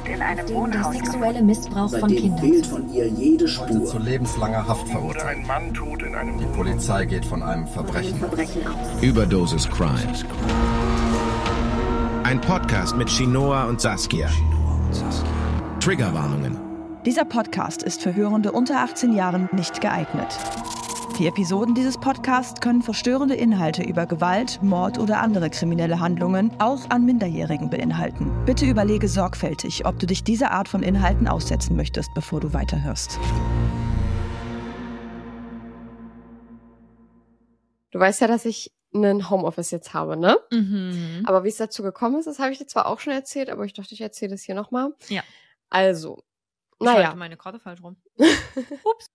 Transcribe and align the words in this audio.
Gegen 0.00 0.70
der 0.70 0.84
sexuelle 0.84 1.42
Missbrauch 1.42 1.90
von 1.90 2.08
dem 2.08 2.16
Kindern. 2.18 2.40
fehlt 2.40 2.66
von 2.66 2.92
ihr 2.92 3.08
jede 3.08 3.44
zu 3.44 3.50
Spur. 3.50 4.00
lebenslanger 4.00 4.66
Haft 4.66 4.88
verurteilt. 4.88 5.38
ein 5.38 5.46
Mann 5.46 5.74
tot 5.74 6.02
in 6.02 6.14
einem 6.14 6.38
Die 6.38 6.46
Polizei 6.46 7.04
geht 7.04 7.26
von 7.26 7.42
einem 7.42 7.66
Verbrechen. 7.66 8.18
Überdosis 9.02 9.68
Crime. 9.68 10.00
Ein 12.24 12.40
Podcast 12.40 12.96
mit 12.96 13.10
Shinoa 13.10 13.64
und 13.64 13.82
Saskia. 13.82 14.30
Triggerwarnungen. 15.80 16.58
Dieser 17.04 17.26
Podcast 17.26 17.82
ist 17.82 18.00
für 18.02 18.14
Hörende 18.14 18.52
unter 18.52 18.78
18 18.80 19.12
Jahren 19.12 19.50
nicht 19.52 19.80
geeignet. 19.82 20.38
Die 21.18 21.26
Episoden 21.26 21.74
dieses 21.74 21.98
Podcasts 21.98 22.60
können 22.60 22.80
verstörende 22.80 23.34
Inhalte 23.34 23.82
über 23.82 24.06
Gewalt, 24.06 24.62
Mord 24.62 24.98
oder 24.98 25.20
andere 25.20 25.50
kriminelle 25.50 26.00
Handlungen 26.00 26.50
auch 26.58 26.88
an 26.88 27.04
Minderjährigen 27.04 27.68
beinhalten. 27.68 28.32
Bitte 28.46 28.64
überlege 28.64 29.06
sorgfältig, 29.08 29.84
ob 29.84 29.98
du 29.98 30.06
dich 30.06 30.24
dieser 30.24 30.52
Art 30.52 30.68
von 30.68 30.82
Inhalten 30.82 31.28
aussetzen 31.28 31.76
möchtest, 31.76 32.14
bevor 32.14 32.40
du 32.40 32.54
weiterhörst. 32.54 33.20
Du 37.90 37.98
weißt 37.98 38.22
ja, 38.22 38.26
dass 38.26 38.46
ich 38.46 38.72
einen 38.94 39.28
Homeoffice 39.28 39.70
jetzt 39.70 39.92
habe, 39.92 40.16
ne? 40.16 40.38
Mhm. 40.50 41.24
Aber 41.26 41.44
wie 41.44 41.48
es 41.48 41.56
dazu 41.58 41.82
gekommen 41.82 42.18
ist, 42.18 42.26
das 42.26 42.38
habe 42.38 42.52
ich 42.52 42.58
dir 42.58 42.66
zwar 42.66 42.86
auch 42.86 43.00
schon 43.00 43.12
erzählt, 43.12 43.50
aber 43.50 43.64
ich 43.64 43.74
dachte, 43.74 43.92
ich 43.94 44.00
erzähle 44.00 44.34
es 44.34 44.42
hier 44.42 44.54
nochmal. 44.54 44.94
Ja. 45.08 45.22
Also, 45.68 46.22
naja. 46.84 47.06
halte 47.06 47.18
meine 47.18 47.36
Karte 47.36 47.58
falsch 47.60 47.82
rum. 47.82 47.96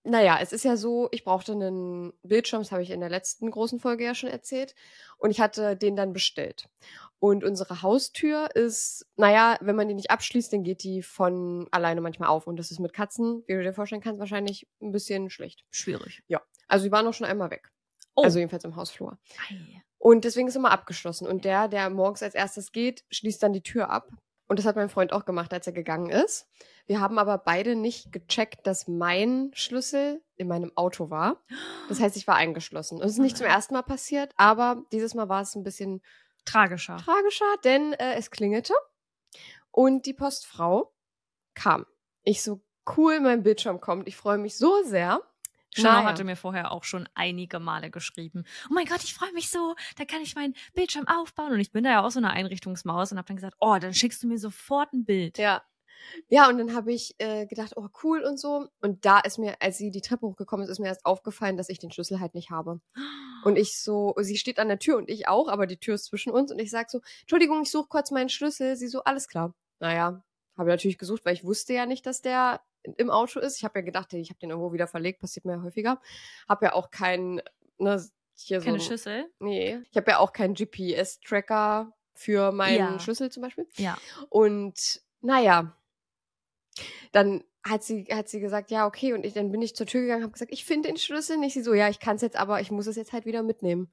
Naja, 0.04 0.38
es 0.40 0.52
ist 0.52 0.64
ja 0.64 0.76
so, 0.76 1.08
ich 1.12 1.22
brauchte 1.22 1.52
einen 1.52 2.12
Bildschirm, 2.22 2.62
das 2.62 2.72
habe 2.72 2.82
ich 2.82 2.90
in 2.90 3.00
der 3.00 3.10
letzten 3.10 3.50
großen 3.50 3.78
Folge 3.78 4.04
ja 4.04 4.14
schon 4.14 4.30
erzählt. 4.30 4.74
Und 5.18 5.30
ich 5.30 5.40
hatte 5.40 5.76
den 5.76 5.96
dann 5.96 6.12
bestellt. 6.12 6.68
Und 7.20 7.44
unsere 7.44 7.82
Haustür 7.82 8.48
ist, 8.54 9.06
naja, 9.16 9.58
wenn 9.60 9.76
man 9.76 9.88
die 9.88 9.94
nicht 9.94 10.10
abschließt, 10.10 10.52
dann 10.52 10.62
geht 10.62 10.82
die 10.82 11.02
von 11.02 11.68
alleine 11.72 12.00
manchmal 12.00 12.28
auf. 12.28 12.46
Und 12.46 12.56
das 12.56 12.70
ist 12.70 12.78
mit 12.78 12.92
Katzen, 12.92 13.42
wie 13.46 13.54
du 13.54 13.62
dir 13.62 13.72
vorstellen 13.72 14.02
kannst, 14.02 14.20
wahrscheinlich 14.20 14.68
ein 14.80 14.92
bisschen 14.92 15.28
schlecht. 15.30 15.64
Schwierig. 15.70 16.22
Also 16.68 16.84
die 16.84 16.92
waren 16.92 17.06
auch 17.06 17.14
schon 17.14 17.26
einmal 17.26 17.50
weg. 17.50 17.70
Oh. 18.14 18.22
Also 18.22 18.38
jedenfalls 18.38 18.64
im 18.64 18.76
Hausflur. 18.76 19.18
Ei. 19.50 19.82
Und 19.98 20.24
deswegen 20.24 20.48
ist 20.48 20.56
immer 20.56 20.70
abgeschlossen. 20.70 21.26
Und 21.26 21.44
der, 21.44 21.68
der 21.68 21.90
morgens 21.90 22.22
als 22.22 22.34
erstes 22.34 22.72
geht, 22.72 23.04
schließt 23.10 23.42
dann 23.42 23.52
die 23.52 23.62
Tür 23.62 23.90
ab. 23.90 24.08
Und 24.48 24.58
das 24.58 24.66
hat 24.66 24.76
mein 24.76 24.88
Freund 24.88 25.12
auch 25.12 25.26
gemacht, 25.26 25.52
als 25.52 25.66
er 25.66 25.74
gegangen 25.74 26.10
ist. 26.10 26.48
Wir 26.86 27.00
haben 27.00 27.18
aber 27.18 27.36
beide 27.36 27.76
nicht 27.76 28.12
gecheckt, 28.12 28.66
dass 28.66 28.88
mein 28.88 29.50
Schlüssel 29.52 30.22
in 30.36 30.48
meinem 30.48 30.72
Auto 30.74 31.10
war. 31.10 31.44
Das 31.88 32.00
heißt, 32.00 32.16
ich 32.16 32.26
war 32.26 32.34
eingeschlossen. 32.36 32.96
Und 32.96 33.04
es 33.04 33.12
ist 33.12 33.18
nicht 33.18 33.36
zum 33.36 33.46
ersten 33.46 33.74
Mal 33.74 33.82
passiert, 33.82 34.32
aber 34.36 34.82
dieses 34.90 35.14
Mal 35.14 35.28
war 35.28 35.42
es 35.42 35.54
ein 35.54 35.62
bisschen 35.62 36.02
Tragischer. 36.46 36.96
tragischer, 36.96 37.56
denn 37.62 37.92
äh, 37.92 38.14
es 38.14 38.30
klingelte 38.30 38.72
und 39.70 40.06
die 40.06 40.14
Postfrau 40.14 40.94
kam. 41.54 41.84
Ich 42.22 42.42
so, 42.42 42.62
cool, 42.96 43.20
mein 43.20 43.42
Bildschirm 43.42 43.80
kommt. 43.80 44.08
Ich 44.08 44.16
freue 44.16 44.38
mich 44.38 44.56
so 44.56 44.82
sehr. 44.82 45.20
Naja. 45.76 46.04
hatte 46.04 46.24
mir 46.24 46.36
vorher 46.36 46.72
auch 46.72 46.84
schon 46.84 47.08
einige 47.14 47.60
Male 47.60 47.90
geschrieben. 47.90 48.44
Oh 48.70 48.74
mein 48.74 48.86
Gott, 48.86 49.04
ich 49.04 49.14
freue 49.14 49.32
mich 49.32 49.50
so. 49.50 49.74
Da 49.96 50.04
kann 50.04 50.22
ich 50.22 50.34
meinen 50.34 50.54
Bildschirm 50.74 51.06
aufbauen. 51.06 51.52
Und 51.52 51.60
ich 51.60 51.70
bin 51.70 51.84
da 51.84 51.90
ja 51.90 52.04
auch 52.04 52.10
so 52.10 52.18
eine 52.18 52.30
Einrichtungsmaus 52.30 53.12
und 53.12 53.18
habe 53.18 53.28
dann 53.28 53.36
gesagt, 53.36 53.56
oh, 53.60 53.76
dann 53.78 53.94
schickst 53.94 54.22
du 54.22 54.28
mir 54.28 54.38
sofort 54.38 54.92
ein 54.92 55.04
Bild. 55.04 55.38
Ja. 55.38 55.62
Ja, 56.28 56.48
und 56.48 56.58
dann 56.58 56.74
habe 56.74 56.92
ich 56.92 57.14
äh, 57.18 57.46
gedacht, 57.46 57.72
oh 57.76 57.88
cool 58.02 58.22
und 58.22 58.38
so. 58.38 58.68
Und 58.80 59.04
da 59.04 59.18
ist 59.20 59.38
mir, 59.38 59.56
als 59.60 59.78
sie 59.78 59.90
die 59.90 60.00
Treppe 60.00 60.26
hochgekommen 60.26 60.64
ist, 60.64 60.70
ist 60.70 60.78
mir 60.78 60.86
erst 60.86 61.04
aufgefallen, 61.04 61.56
dass 61.56 61.68
ich 61.68 61.78
den 61.78 61.90
Schlüssel 61.90 62.20
halt 62.20 62.34
nicht 62.34 62.50
habe. 62.50 62.80
Und 63.44 63.56
ich 63.56 63.80
so, 63.80 64.14
sie 64.18 64.36
steht 64.36 64.58
an 64.58 64.68
der 64.68 64.78
Tür 64.78 64.96
und 64.96 65.08
ich 65.08 65.28
auch, 65.28 65.48
aber 65.48 65.66
die 65.66 65.78
Tür 65.78 65.94
ist 65.94 66.06
zwischen 66.06 66.32
uns 66.32 66.50
und 66.50 66.58
ich 66.58 66.70
sag 66.70 66.90
so, 66.90 67.00
Entschuldigung, 67.20 67.62
ich 67.62 67.70
suche 67.70 67.88
kurz 67.88 68.10
meinen 68.10 68.28
Schlüssel. 68.28 68.76
Sie 68.76 68.88
so, 68.88 69.04
alles 69.04 69.28
klar. 69.28 69.54
Naja, 69.80 70.22
habe 70.56 70.70
natürlich 70.70 70.98
gesucht, 70.98 71.24
weil 71.24 71.34
ich 71.34 71.44
wusste 71.44 71.72
ja 71.72 71.86
nicht, 71.86 72.04
dass 72.06 72.20
der 72.20 72.60
im 72.96 73.10
Auto 73.10 73.40
ist. 73.40 73.56
Ich 73.58 73.64
habe 73.64 73.78
ja 73.78 73.84
gedacht, 73.84 74.12
ich 74.12 74.30
habe 74.30 74.38
den 74.38 74.50
irgendwo 74.50 74.72
wieder 74.72 74.86
verlegt, 74.86 75.20
passiert 75.20 75.44
mir 75.44 75.52
ja 75.52 75.62
häufiger. 75.62 76.00
Habe 76.48 76.66
ja 76.66 76.72
auch 76.72 76.90
keinen, 76.90 77.42
ne, 77.78 78.02
hier 78.34 78.60
Keine 78.60 78.78
so. 78.78 78.88
Schüssel? 78.90 79.30
Nee, 79.40 79.80
ich 79.90 79.96
habe 79.96 80.10
ja 80.10 80.18
auch 80.18 80.32
keinen 80.32 80.54
GPS-Tracker 80.54 81.92
für 82.14 82.52
meinen 82.52 82.78
Ja. 82.78 82.98
Schlüssel 83.00 83.30
zum 83.30 83.42
Beispiel. 83.42 83.66
Ja. 83.76 83.98
Und 84.28 85.02
naja, 85.20 85.76
dann 87.12 87.44
hat 87.64 87.82
sie, 87.82 88.04
hat 88.04 88.28
sie 88.28 88.40
gesagt, 88.40 88.70
ja, 88.70 88.86
okay. 88.86 89.12
Und 89.12 89.24
ich, 89.24 89.34
dann 89.34 89.50
bin 89.50 89.62
ich 89.62 89.74
zur 89.74 89.86
Tür 89.86 90.02
gegangen, 90.02 90.22
habe 90.22 90.32
gesagt, 90.32 90.52
ich 90.52 90.64
finde 90.64 90.88
den 90.88 90.96
Schlüssel 90.96 91.36
nicht. 91.36 91.54
Sie 91.54 91.62
so, 91.62 91.74
ja, 91.74 91.88
ich 91.88 91.98
kann 92.00 92.16
es 92.16 92.22
jetzt, 92.22 92.36
aber 92.36 92.60
ich 92.60 92.70
muss 92.70 92.86
es 92.86 92.96
jetzt 92.96 93.12
halt 93.12 93.26
wieder 93.26 93.42
mitnehmen. 93.42 93.90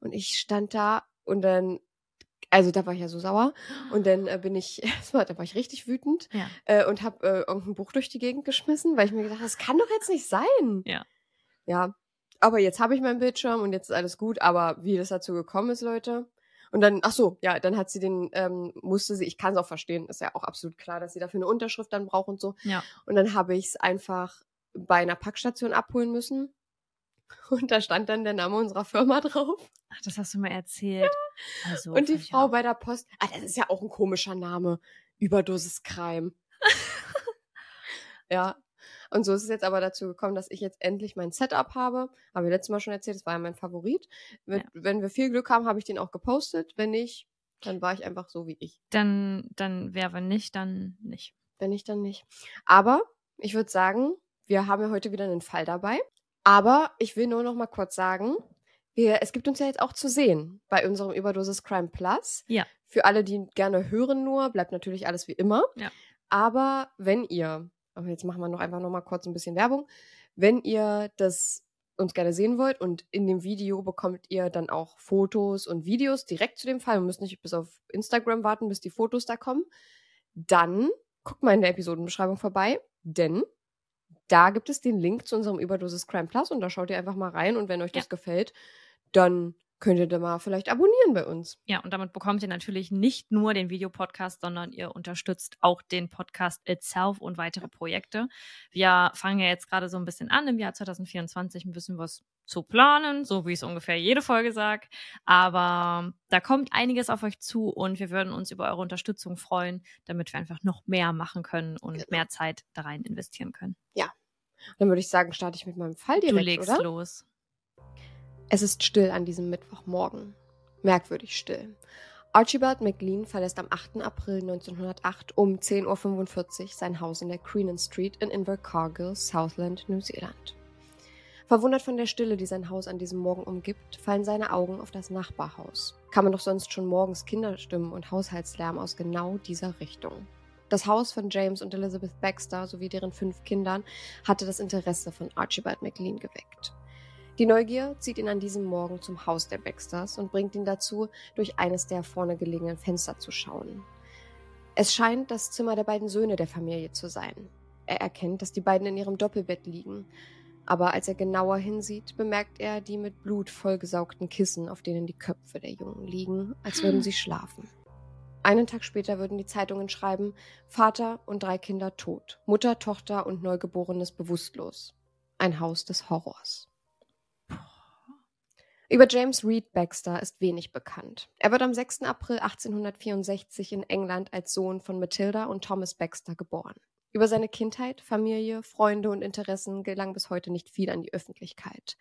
Und 0.00 0.12
ich 0.12 0.38
stand 0.38 0.74
da 0.74 1.04
und 1.24 1.42
dann, 1.42 1.78
also 2.52 2.70
da 2.70 2.84
war 2.84 2.92
ich 2.92 3.00
ja 3.00 3.08
so 3.08 3.18
sauer. 3.18 3.54
Und 3.92 4.06
dann 4.06 4.26
äh, 4.26 4.38
bin 4.40 4.54
ich, 4.54 4.82
erstmal, 4.84 5.24
da 5.24 5.36
war 5.36 5.44
ich 5.44 5.54
richtig 5.54 5.88
wütend 5.88 6.28
Ja. 6.32 6.46
äh, 6.66 6.84
und 6.86 7.02
habe 7.02 7.26
äh, 7.26 7.38
irgendein 7.48 7.74
Buch 7.74 7.92
durch 7.92 8.08
die 8.10 8.18
Gegend 8.18 8.44
geschmissen, 8.44 8.96
weil 8.96 9.06
ich 9.06 9.12
mir 9.12 9.22
gedacht 9.22 9.38
habe, 9.38 9.44
das 9.46 9.58
kann 9.58 9.78
doch 9.78 9.88
jetzt 9.90 10.10
nicht 10.10 10.28
sein. 10.28 10.82
Ja. 10.84 11.04
Ja. 11.66 11.94
Aber 12.40 12.58
jetzt 12.58 12.78
habe 12.80 12.94
ich 12.94 13.00
meinen 13.00 13.20
Bildschirm 13.20 13.60
und 13.62 13.72
jetzt 13.72 13.88
ist 13.90 13.96
alles 13.96 14.18
gut. 14.18 14.42
Aber 14.42 14.76
wie 14.82 14.96
das 14.96 15.08
dazu 15.08 15.32
gekommen 15.32 15.70
ist, 15.70 15.80
Leute. 15.80 16.26
Und 16.72 16.80
dann, 16.80 17.00
ach 17.02 17.12
so, 17.12 17.38
ja, 17.40 17.58
dann 17.60 17.76
hat 17.76 17.90
sie 17.90 18.00
den, 18.00 18.30
ähm, 18.32 18.72
musste 18.82 19.14
sie, 19.14 19.24
ich 19.26 19.38
kann 19.38 19.52
es 19.52 19.58
auch 19.58 19.66
verstehen, 19.66 20.06
ist 20.08 20.20
ja 20.20 20.34
auch 20.34 20.42
absolut 20.42 20.76
klar, 20.78 21.00
dass 21.00 21.12
sie 21.12 21.20
dafür 21.20 21.38
eine 21.38 21.46
Unterschrift 21.46 21.92
dann 21.92 22.06
braucht 22.06 22.28
und 22.28 22.40
so. 22.40 22.54
Ja. 22.62 22.82
Und 23.06 23.14
dann 23.14 23.34
habe 23.34 23.54
ich 23.56 23.66
es 23.68 23.76
einfach 23.76 24.42
bei 24.74 24.96
einer 24.96 25.14
Packstation 25.14 25.72
abholen 25.72 26.12
müssen. 26.12 26.52
Und 27.50 27.70
da 27.70 27.80
stand 27.80 28.08
dann 28.08 28.24
der 28.24 28.32
Name 28.32 28.56
unserer 28.56 28.84
Firma 28.84 29.20
drauf. 29.20 29.70
Ach, 29.90 30.00
das 30.04 30.18
hast 30.18 30.34
du 30.34 30.38
mir 30.38 30.50
erzählt. 30.50 31.10
Also, 31.70 31.92
und 31.92 32.08
die 32.08 32.18
Frau 32.18 32.46
auch. 32.46 32.50
bei 32.50 32.62
der 32.62 32.74
Post, 32.74 33.06
ah, 33.18 33.26
das 33.32 33.42
ist 33.42 33.56
ja 33.56 33.68
auch 33.68 33.82
ein 33.82 33.88
komischer 33.88 34.34
Name. 34.34 34.80
Überdosis 35.18 35.82
Crime. 35.82 36.32
ja. 38.30 38.56
Und 39.10 39.24
so 39.24 39.34
ist 39.34 39.42
es 39.42 39.48
jetzt 39.50 39.64
aber 39.64 39.80
dazu 39.80 40.06
gekommen, 40.06 40.34
dass 40.34 40.50
ich 40.50 40.60
jetzt 40.60 40.78
endlich 40.80 41.16
mein 41.16 41.32
Setup 41.32 41.74
habe. 41.74 42.08
Habe 42.34 42.46
ich 42.46 42.50
letztes 42.50 42.70
Mal 42.70 42.80
schon 42.80 42.94
erzählt, 42.94 43.16
das 43.16 43.26
war 43.26 43.34
ja 43.34 43.38
mein 43.38 43.54
Favorit. 43.54 44.08
Wenn, 44.46 44.60
Ja. 44.60 44.66
wenn 44.72 45.02
wir 45.02 45.10
viel 45.10 45.30
Glück 45.30 45.50
haben, 45.50 45.66
habe 45.66 45.78
ich 45.78 45.84
den 45.84 45.98
auch 45.98 46.10
gepostet. 46.10 46.72
Wenn 46.76 46.90
nicht, 46.90 47.26
dann 47.60 47.82
war 47.82 47.92
ich 47.92 48.04
einfach 48.06 48.28
so 48.30 48.46
wie 48.46 48.56
ich. 48.58 48.80
Dann, 48.90 49.48
dann 49.54 49.92
wäre 49.94 50.14
wenn 50.14 50.28
nicht, 50.28 50.56
dann 50.56 50.96
nicht. 51.02 51.34
Wenn 51.58 51.70
nicht, 51.70 51.88
dann 51.88 52.00
nicht. 52.00 52.24
Aber 52.64 53.02
ich 53.36 53.52
würde 53.54 53.70
sagen, 53.70 54.14
wir 54.46 54.66
haben 54.66 54.82
ja 54.82 54.90
heute 54.90 55.12
wieder 55.12 55.24
einen 55.24 55.42
Fall 55.42 55.64
dabei. 55.66 56.00
Aber 56.44 56.90
ich 56.98 57.16
will 57.16 57.26
nur 57.26 57.42
noch 57.42 57.54
mal 57.54 57.66
kurz 57.66 57.94
sagen, 57.94 58.36
wir, 58.94 59.22
es 59.22 59.32
gibt 59.32 59.48
uns 59.48 59.58
ja 59.58 59.66
jetzt 59.66 59.80
auch 59.80 59.92
zu 59.92 60.08
sehen 60.08 60.60
bei 60.68 60.86
unserem 60.86 61.12
Überdosis 61.12 61.62
Crime 61.62 61.88
Plus. 61.88 62.44
Ja. 62.46 62.66
Für 62.88 63.04
alle, 63.04 63.24
die 63.24 63.46
gerne 63.54 63.90
hören 63.90 64.24
nur, 64.24 64.50
bleibt 64.50 64.72
natürlich 64.72 65.06
alles 65.06 65.28
wie 65.28 65.32
immer. 65.32 65.64
Ja. 65.76 65.90
Aber 66.28 66.90
wenn 66.98 67.24
ihr, 67.24 67.70
aber 67.94 68.08
jetzt 68.08 68.24
machen 68.24 68.40
wir 68.40 68.48
noch 68.48 68.60
einfach 68.60 68.80
noch 68.80 68.90
mal 68.90 69.00
kurz 69.00 69.26
ein 69.26 69.32
bisschen 69.32 69.56
Werbung, 69.56 69.88
wenn 70.36 70.60
ihr 70.62 71.10
das 71.16 71.64
uns 71.96 72.14
gerne 72.14 72.32
sehen 72.32 72.58
wollt 72.58 72.80
und 72.80 73.04
in 73.10 73.26
dem 73.26 73.42
Video 73.42 73.82
bekommt 73.82 74.26
ihr 74.28 74.50
dann 74.50 74.70
auch 74.70 74.98
Fotos 74.98 75.66
und 75.66 75.84
Videos 75.84 76.26
direkt 76.26 76.58
zu 76.58 76.66
dem 76.66 76.80
Fall. 76.80 76.96
Wir 76.96 77.06
müssen 77.06 77.22
nicht 77.22 77.40
bis 77.40 77.54
auf 77.54 77.68
Instagram 77.88 78.42
warten, 78.44 78.68
bis 78.68 78.80
die 78.80 78.90
Fotos 78.90 79.26
da 79.26 79.36
kommen. 79.36 79.64
Dann 80.34 80.88
guckt 81.22 81.42
mal 81.42 81.54
in 81.54 81.60
der 81.60 81.70
Episodenbeschreibung 81.70 82.36
vorbei, 82.36 82.80
denn 83.02 83.42
da 84.28 84.50
gibt 84.50 84.70
es 84.70 84.80
den 84.80 84.98
Link 84.98 85.26
zu 85.26 85.36
unserem 85.36 85.58
Überdosis 85.58 86.06
Crime 86.06 86.26
Plus 86.26 86.50
und 86.50 86.60
da 86.60 86.70
schaut 86.70 86.90
ihr 86.90 86.98
einfach 86.98 87.16
mal 87.16 87.30
rein 87.30 87.56
und 87.56 87.68
wenn 87.68 87.82
euch 87.82 87.92
das 87.92 88.08
gefällt, 88.08 88.52
dann 89.12 89.54
könnt 89.82 89.98
ihr 89.98 90.06
da 90.06 90.18
mal 90.18 90.38
vielleicht 90.38 90.70
abonnieren 90.70 91.12
bei 91.12 91.26
uns. 91.26 91.58
Ja, 91.66 91.80
und 91.80 91.92
damit 91.92 92.12
bekommt 92.12 92.40
ihr 92.42 92.48
natürlich 92.48 92.90
nicht 92.90 93.30
nur 93.32 93.52
den 93.52 93.68
Videopodcast, 93.68 94.40
sondern 94.40 94.72
ihr 94.72 94.94
unterstützt 94.94 95.56
auch 95.60 95.82
den 95.82 96.08
Podcast 96.08 96.62
itself 96.68 97.18
und 97.18 97.36
weitere 97.36 97.68
Projekte. 97.68 98.28
Wir 98.70 99.10
fangen 99.14 99.40
ja 99.40 99.48
jetzt 99.48 99.68
gerade 99.68 99.88
so 99.88 99.98
ein 99.98 100.04
bisschen 100.04 100.30
an, 100.30 100.46
im 100.48 100.58
Jahr 100.58 100.72
2024 100.72 101.64
ein 101.64 101.72
bisschen 101.72 101.98
was 101.98 102.22
zu 102.46 102.62
planen, 102.62 103.24
so 103.24 103.44
wie 103.44 103.52
ich 103.52 103.58
es 103.58 103.62
ungefähr 103.62 103.98
jede 103.98 104.22
Folge 104.22 104.52
sage. 104.52 104.86
Aber 105.24 106.12
da 106.28 106.40
kommt 106.40 106.70
einiges 106.72 107.10
auf 107.10 107.22
euch 107.24 107.40
zu 107.40 107.68
und 107.68 107.98
wir 107.98 108.10
würden 108.10 108.32
uns 108.32 108.50
über 108.50 108.68
eure 108.68 108.80
Unterstützung 108.80 109.36
freuen, 109.36 109.82
damit 110.06 110.32
wir 110.32 110.38
einfach 110.40 110.62
noch 110.62 110.86
mehr 110.86 111.12
machen 111.12 111.42
können 111.42 111.76
und 111.76 111.94
Genau. 111.94 112.06
mehr 112.08 112.28
Zeit 112.28 112.62
da 112.72 112.82
rein 112.82 113.02
investieren 113.02 113.52
können. 113.52 113.76
Dann 114.78 114.88
würde 114.88 115.00
ich 115.00 115.08
sagen, 115.08 115.32
starte 115.32 115.56
ich 115.56 115.66
mit 115.66 115.76
meinem 115.76 115.96
Fall 115.96 116.20
direkt, 116.20 116.38
du 116.40 116.44
legst 116.44 116.68
oder? 116.70 116.82
los. 116.82 117.24
Es 118.54 118.60
ist 118.60 118.82
still 118.82 119.10
an 119.10 119.24
diesem 119.24 119.48
Mittwochmorgen. 119.48 120.34
Merkwürdig 120.82 121.38
still. 121.38 121.74
Archibald 122.34 122.82
McLean 122.82 123.24
verlässt 123.24 123.58
am 123.58 123.66
8. 123.70 124.02
April 124.02 124.42
1908 124.42 125.38
um 125.38 125.54
10.45 125.56 126.60
Uhr 126.60 126.68
sein 126.68 127.00
Haus 127.00 127.22
in 127.22 127.30
der 127.30 127.38
Creenan 127.38 127.78
Street 127.78 128.18
in 128.20 128.28
Invercargill, 128.28 129.16
Southland, 129.16 129.88
Neuseeland. 129.88 130.54
Verwundert 131.46 131.80
von 131.80 131.96
der 131.96 132.04
Stille, 132.04 132.36
die 132.36 132.44
sein 132.44 132.68
Haus 132.68 132.88
an 132.88 132.98
diesem 132.98 133.20
Morgen 133.20 133.42
umgibt, 133.42 133.96
fallen 133.96 134.26
seine 134.26 134.52
Augen 134.52 134.82
auf 134.82 134.90
das 134.90 135.08
Nachbarhaus. 135.08 135.98
Kam 136.10 136.24
man 136.24 136.32
doch 136.32 136.40
sonst 136.40 136.70
schon 136.74 136.84
morgens 136.84 137.24
Kinderstimmen 137.24 137.90
und 137.90 138.10
Haushaltslärm 138.10 138.78
aus 138.78 138.98
genau 138.98 139.38
dieser 139.38 139.80
Richtung. 139.80 140.26
Das 140.68 140.84
Haus 140.84 141.10
von 141.10 141.30
James 141.30 141.62
und 141.62 141.72
Elizabeth 141.72 142.20
Baxter 142.20 142.66
sowie 142.66 142.90
deren 142.90 143.12
fünf 143.12 143.44
Kindern 143.44 143.82
hatte 144.28 144.44
das 144.44 144.60
Interesse 144.60 145.10
von 145.10 145.30
Archibald 145.36 145.80
McLean 145.80 146.18
geweckt. 146.18 146.74
Die 147.38 147.46
Neugier 147.46 147.96
zieht 147.98 148.18
ihn 148.18 148.28
an 148.28 148.40
diesem 148.40 148.64
Morgen 148.64 149.00
zum 149.00 149.26
Haus 149.26 149.48
der 149.48 149.58
Baxters 149.58 150.18
und 150.18 150.30
bringt 150.30 150.54
ihn 150.54 150.66
dazu, 150.66 151.08
durch 151.34 151.58
eines 151.58 151.86
der 151.86 152.02
vorne 152.02 152.36
gelegenen 152.36 152.76
Fenster 152.76 153.18
zu 153.18 153.30
schauen. 153.30 153.82
Es 154.74 154.94
scheint 154.94 155.30
das 155.30 155.50
Zimmer 155.50 155.74
der 155.74 155.84
beiden 155.84 156.08
Söhne 156.08 156.36
der 156.36 156.46
Familie 156.46 156.92
zu 156.92 157.08
sein. 157.08 157.48
Er 157.86 158.00
erkennt, 158.00 158.42
dass 158.42 158.52
die 158.52 158.60
beiden 158.60 158.86
in 158.86 158.96
ihrem 158.96 159.18
Doppelbett 159.18 159.66
liegen, 159.66 160.06
aber 160.66 160.94
als 160.94 161.08
er 161.08 161.14
genauer 161.14 161.56
hinsieht, 161.56 162.16
bemerkt 162.16 162.60
er 162.60 162.80
die 162.80 162.96
mit 162.96 163.22
Blut 163.22 163.50
vollgesaugten 163.50 164.28
Kissen, 164.28 164.68
auf 164.68 164.82
denen 164.82 165.06
die 165.06 165.18
Köpfe 165.18 165.58
der 165.58 165.72
Jungen 165.72 166.06
liegen, 166.06 166.54
als 166.62 166.82
würden 166.82 167.02
sie 167.02 167.12
schlafen. 167.12 167.68
Einen 168.44 168.66
Tag 168.66 168.84
später 168.84 169.18
würden 169.18 169.38
die 169.38 169.46
Zeitungen 169.46 169.88
schreiben, 169.88 170.34
Vater 170.68 171.20
und 171.26 171.42
drei 171.42 171.58
Kinder 171.58 171.96
tot, 171.96 172.40
Mutter, 172.46 172.78
Tochter 172.78 173.26
und 173.26 173.42
Neugeborenes 173.42 174.12
bewusstlos. 174.12 174.94
Ein 175.38 175.60
Haus 175.60 175.84
des 175.84 176.10
Horrors. 176.10 176.71
Über 178.92 179.06
James 179.08 179.42
Reed 179.42 179.72
Baxter 179.72 180.20
ist 180.20 180.38
wenig 180.42 180.70
bekannt. 180.70 181.30
Er 181.38 181.50
wird 181.50 181.62
am 181.62 181.72
6. 181.72 182.02
April 182.02 182.40
1864 182.40 183.72
in 183.72 183.84
England 183.84 184.34
als 184.34 184.52
Sohn 184.52 184.82
von 184.82 185.00
Matilda 185.00 185.44
und 185.44 185.64
Thomas 185.64 185.94
Baxter 185.94 186.34
geboren. 186.34 186.74
Über 187.14 187.26
seine 187.26 187.48
Kindheit, 187.48 188.02
Familie, 188.02 188.62
Freunde 188.62 189.08
und 189.08 189.22
Interessen 189.22 189.82
gelang 189.82 190.12
bis 190.12 190.28
heute 190.28 190.52
nicht 190.52 190.68
viel 190.68 190.90
an 190.90 191.02
die 191.02 191.14
Öffentlichkeit. 191.14 191.96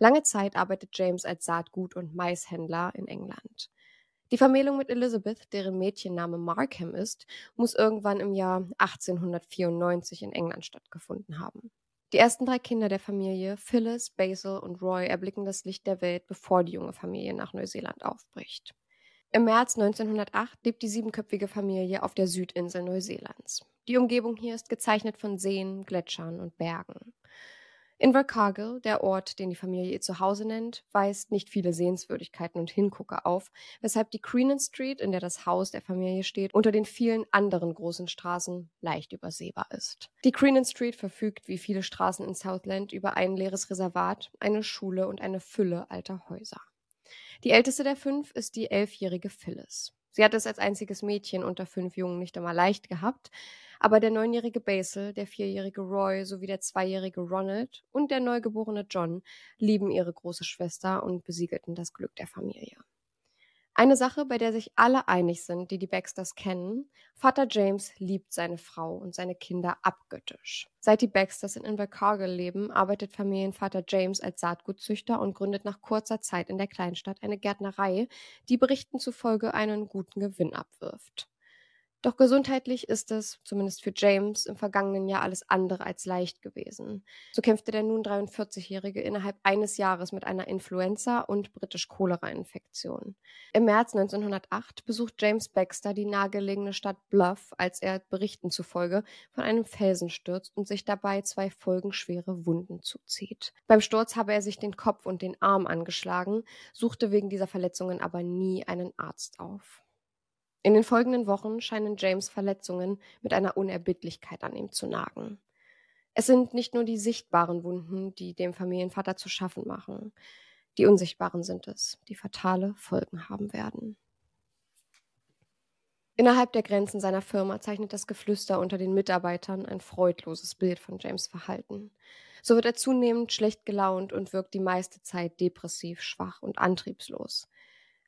Lange 0.00 0.24
Zeit 0.24 0.56
arbeitet 0.56 0.98
James 0.98 1.24
als 1.24 1.44
Saatgut- 1.44 1.94
und 1.94 2.16
Maishändler 2.16 2.90
in 2.96 3.06
England. 3.06 3.70
Die 4.32 4.36
Vermählung 4.36 4.76
mit 4.76 4.90
Elizabeth, 4.90 5.52
deren 5.52 5.78
Mädchenname 5.78 6.36
Markham 6.36 6.96
ist, 6.96 7.28
muss 7.54 7.76
irgendwann 7.76 8.18
im 8.18 8.34
Jahr 8.34 8.68
1894 8.78 10.24
in 10.24 10.32
England 10.32 10.64
stattgefunden 10.64 11.38
haben. 11.38 11.70
Die 12.14 12.20
ersten 12.20 12.46
drei 12.46 12.60
Kinder 12.60 12.88
der 12.88 13.00
Familie, 13.00 13.56
Phyllis, 13.56 14.08
Basil 14.08 14.58
und 14.58 14.80
Roy, 14.80 15.04
erblicken 15.08 15.44
das 15.44 15.64
Licht 15.64 15.84
der 15.84 16.00
Welt, 16.00 16.28
bevor 16.28 16.62
die 16.62 16.74
junge 16.74 16.92
Familie 16.92 17.34
nach 17.34 17.54
Neuseeland 17.54 18.04
aufbricht. 18.04 18.72
Im 19.32 19.46
März 19.46 19.76
1908 19.76 20.64
lebt 20.64 20.82
die 20.82 20.88
siebenköpfige 20.88 21.48
Familie 21.48 22.04
auf 22.04 22.14
der 22.14 22.28
Südinsel 22.28 22.84
Neuseelands. 22.84 23.66
Die 23.88 23.96
Umgebung 23.96 24.36
hier 24.36 24.54
ist 24.54 24.68
gezeichnet 24.68 25.18
von 25.18 25.38
Seen, 25.38 25.82
Gletschern 25.86 26.38
und 26.38 26.56
Bergen. 26.56 27.12
Invercargill, 28.04 28.82
der 28.82 29.02
Ort, 29.02 29.38
den 29.38 29.48
die 29.48 29.56
Familie 29.56 29.90
ihr 29.90 30.00
Zuhause 30.02 30.46
nennt, 30.46 30.84
weist 30.92 31.30
nicht 31.30 31.48
viele 31.48 31.72
Sehenswürdigkeiten 31.72 32.60
und 32.60 32.70
Hingucker 32.70 33.26
auf, 33.26 33.50
weshalb 33.80 34.10
die 34.10 34.20
Creenan 34.20 34.58
Street, 34.58 35.00
in 35.00 35.10
der 35.10 35.22
das 35.22 35.46
Haus 35.46 35.70
der 35.70 35.80
Familie 35.80 36.22
steht, 36.22 36.52
unter 36.52 36.70
den 36.70 36.84
vielen 36.84 37.24
anderen 37.30 37.72
großen 37.72 38.06
Straßen 38.06 38.68
leicht 38.82 39.14
übersehbar 39.14 39.68
ist. 39.70 40.10
Die 40.22 40.32
Creenan 40.32 40.66
Street 40.66 40.96
verfügt, 40.96 41.48
wie 41.48 41.56
viele 41.56 41.82
Straßen 41.82 42.28
in 42.28 42.34
Southland, 42.34 42.92
über 42.92 43.16
ein 43.16 43.38
leeres 43.38 43.70
Reservat, 43.70 44.30
eine 44.38 44.62
Schule 44.62 45.08
und 45.08 45.22
eine 45.22 45.40
Fülle 45.40 45.90
alter 45.90 46.28
Häuser. 46.28 46.60
Die 47.42 47.52
älteste 47.52 47.84
der 47.84 47.96
fünf 47.96 48.32
ist 48.32 48.56
die 48.56 48.70
elfjährige 48.70 49.30
Phyllis. 49.30 49.94
Sie 50.14 50.24
hat 50.24 50.32
es 50.32 50.46
als 50.46 50.60
einziges 50.60 51.02
Mädchen 51.02 51.42
unter 51.42 51.66
fünf 51.66 51.96
Jungen 51.96 52.20
nicht 52.20 52.36
einmal 52.36 52.54
leicht 52.54 52.88
gehabt, 52.88 53.32
aber 53.80 53.98
der 53.98 54.10
neunjährige 54.10 54.60
Basil, 54.60 55.12
der 55.12 55.26
vierjährige 55.26 55.80
Roy 55.80 56.24
sowie 56.24 56.46
der 56.46 56.60
zweijährige 56.60 57.20
Ronald 57.20 57.82
und 57.90 58.12
der 58.12 58.20
neugeborene 58.20 58.86
John 58.88 59.22
lieben 59.58 59.90
ihre 59.90 60.12
große 60.12 60.44
Schwester 60.44 61.02
und 61.02 61.24
besiegelten 61.24 61.74
das 61.74 61.92
Glück 61.92 62.14
der 62.14 62.28
Familie. 62.28 62.76
Eine 63.76 63.96
Sache, 63.96 64.24
bei 64.24 64.38
der 64.38 64.52
sich 64.52 64.70
alle 64.76 65.08
einig 65.08 65.44
sind, 65.44 65.72
die 65.72 65.78
die 65.78 65.88
Baxters 65.88 66.36
kennen. 66.36 66.88
Vater 67.16 67.48
James 67.50 67.90
liebt 67.98 68.32
seine 68.32 68.56
Frau 68.56 68.96
und 68.96 69.16
seine 69.16 69.34
Kinder 69.34 69.78
abgöttisch. 69.82 70.68
Seit 70.78 71.00
die 71.00 71.08
Baxters 71.08 71.56
in 71.56 71.64
Invercargill 71.64 72.30
leben, 72.30 72.70
arbeitet 72.70 73.16
Familienvater 73.16 73.82
James 73.88 74.20
als 74.20 74.40
Saatgutzüchter 74.40 75.20
und 75.20 75.34
gründet 75.34 75.64
nach 75.64 75.80
kurzer 75.80 76.20
Zeit 76.20 76.50
in 76.50 76.58
der 76.58 76.68
Kleinstadt 76.68 77.20
eine 77.22 77.36
Gärtnerei, 77.36 78.06
die 78.48 78.58
Berichten 78.58 79.00
zufolge 79.00 79.54
einen 79.54 79.88
guten 79.88 80.20
Gewinn 80.20 80.54
abwirft. 80.54 81.28
Doch 82.04 82.18
gesundheitlich 82.18 82.90
ist 82.90 83.10
es, 83.12 83.40
zumindest 83.44 83.82
für 83.82 83.90
James, 83.96 84.44
im 84.44 84.56
vergangenen 84.56 85.08
Jahr 85.08 85.22
alles 85.22 85.48
andere 85.48 85.86
als 85.86 86.04
leicht 86.04 86.42
gewesen. 86.42 87.02
So 87.32 87.40
kämpfte 87.40 87.72
der 87.72 87.82
nun 87.82 88.02
43-Jährige 88.02 89.00
innerhalb 89.00 89.36
eines 89.42 89.78
Jahres 89.78 90.12
mit 90.12 90.24
einer 90.24 90.46
Influenza- 90.46 91.20
und 91.20 91.54
britisch-Cholera-Infektion. 91.54 93.16
Im 93.54 93.64
März 93.64 93.94
1908 93.94 94.84
besucht 94.84 95.14
James 95.18 95.48
Baxter 95.48 95.94
die 95.94 96.04
nahegelegene 96.04 96.74
Stadt 96.74 96.98
Bluff, 97.08 97.54
als 97.56 97.80
er 97.80 98.00
Berichten 98.00 98.50
zufolge 98.50 99.02
von 99.32 99.42
einem 99.42 99.64
Felsen 99.64 100.10
stürzt 100.10 100.54
und 100.54 100.68
sich 100.68 100.84
dabei 100.84 101.22
zwei 101.22 101.48
folgenschwere 101.48 102.44
Wunden 102.44 102.82
zuzieht. 102.82 103.54
Beim 103.66 103.80
Sturz 103.80 104.14
habe 104.14 104.34
er 104.34 104.42
sich 104.42 104.58
den 104.58 104.76
Kopf 104.76 105.06
und 105.06 105.22
den 105.22 105.40
Arm 105.40 105.66
angeschlagen, 105.66 106.42
suchte 106.74 107.12
wegen 107.12 107.30
dieser 107.30 107.46
Verletzungen 107.46 108.02
aber 108.02 108.22
nie 108.22 108.68
einen 108.68 108.92
Arzt 108.98 109.40
auf. 109.40 109.83
In 110.64 110.72
den 110.72 110.82
folgenden 110.82 111.26
Wochen 111.26 111.60
scheinen 111.60 111.98
James 111.98 112.30
Verletzungen 112.30 112.98
mit 113.20 113.34
einer 113.34 113.58
Unerbittlichkeit 113.58 114.42
an 114.42 114.56
ihm 114.56 114.72
zu 114.72 114.86
nagen. 114.86 115.38
Es 116.14 116.24
sind 116.24 116.54
nicht 116.54 116.72
nur 116.72 116.84
die 116.84 116.96
sichtbaren 116.96 117.64
Wunden, 117.64 118.14
die 118.14 118.32
dem 118.32 118.54
Familienvater 118.54 119.14
zu 119.14 119.28
schaffen 119.28 119.68
machen. 119.68 120.14
Die 120.78 120.86
unsichtbaren 120.86 121.42
sind 121.42 121.68
es, 121.68 121.98
die 122.08 122.14
fatale 122.14 122.74
Folgen 122.76 123.28
haben 123.28 123.52
werden. 123.52 123.98
Innerhalb 126.16 126.52
der 126.52 126.62
Grenzen 126.62 126.98
seiner 126.98 127.20
Firma 127.20 127.60
zeichnet 127.60 127.92
das 127.92 128.06
Geflüster 128.06 128.58
unter 128.58 128.78
den 128.78 128.94
Mitarbeitern 128.94 129.66
ein 129.66 129.82
freudloses 129.82 130.54
Bild 130.54 130.78
von 130.78 130.98
James 130.98 131.26
Verhalten. 131.26 131.90
So 132.40 132.54
wird 132.54 132.64
er 132.64 132.74
zunehmend 132.74 133.34
schlecht 133.34 133.66
gelaunt 133.66 134.14
und 134.14 134.32
wirkt 134.32 134.54
die 134.54 134.60
meiste 134.60 135.02
Zeit 135.02 135.40
depressiv, 135.40 136.00
schwach 136.00 136.40
und 136.40 136.56
antriebslos. 136.56 137.50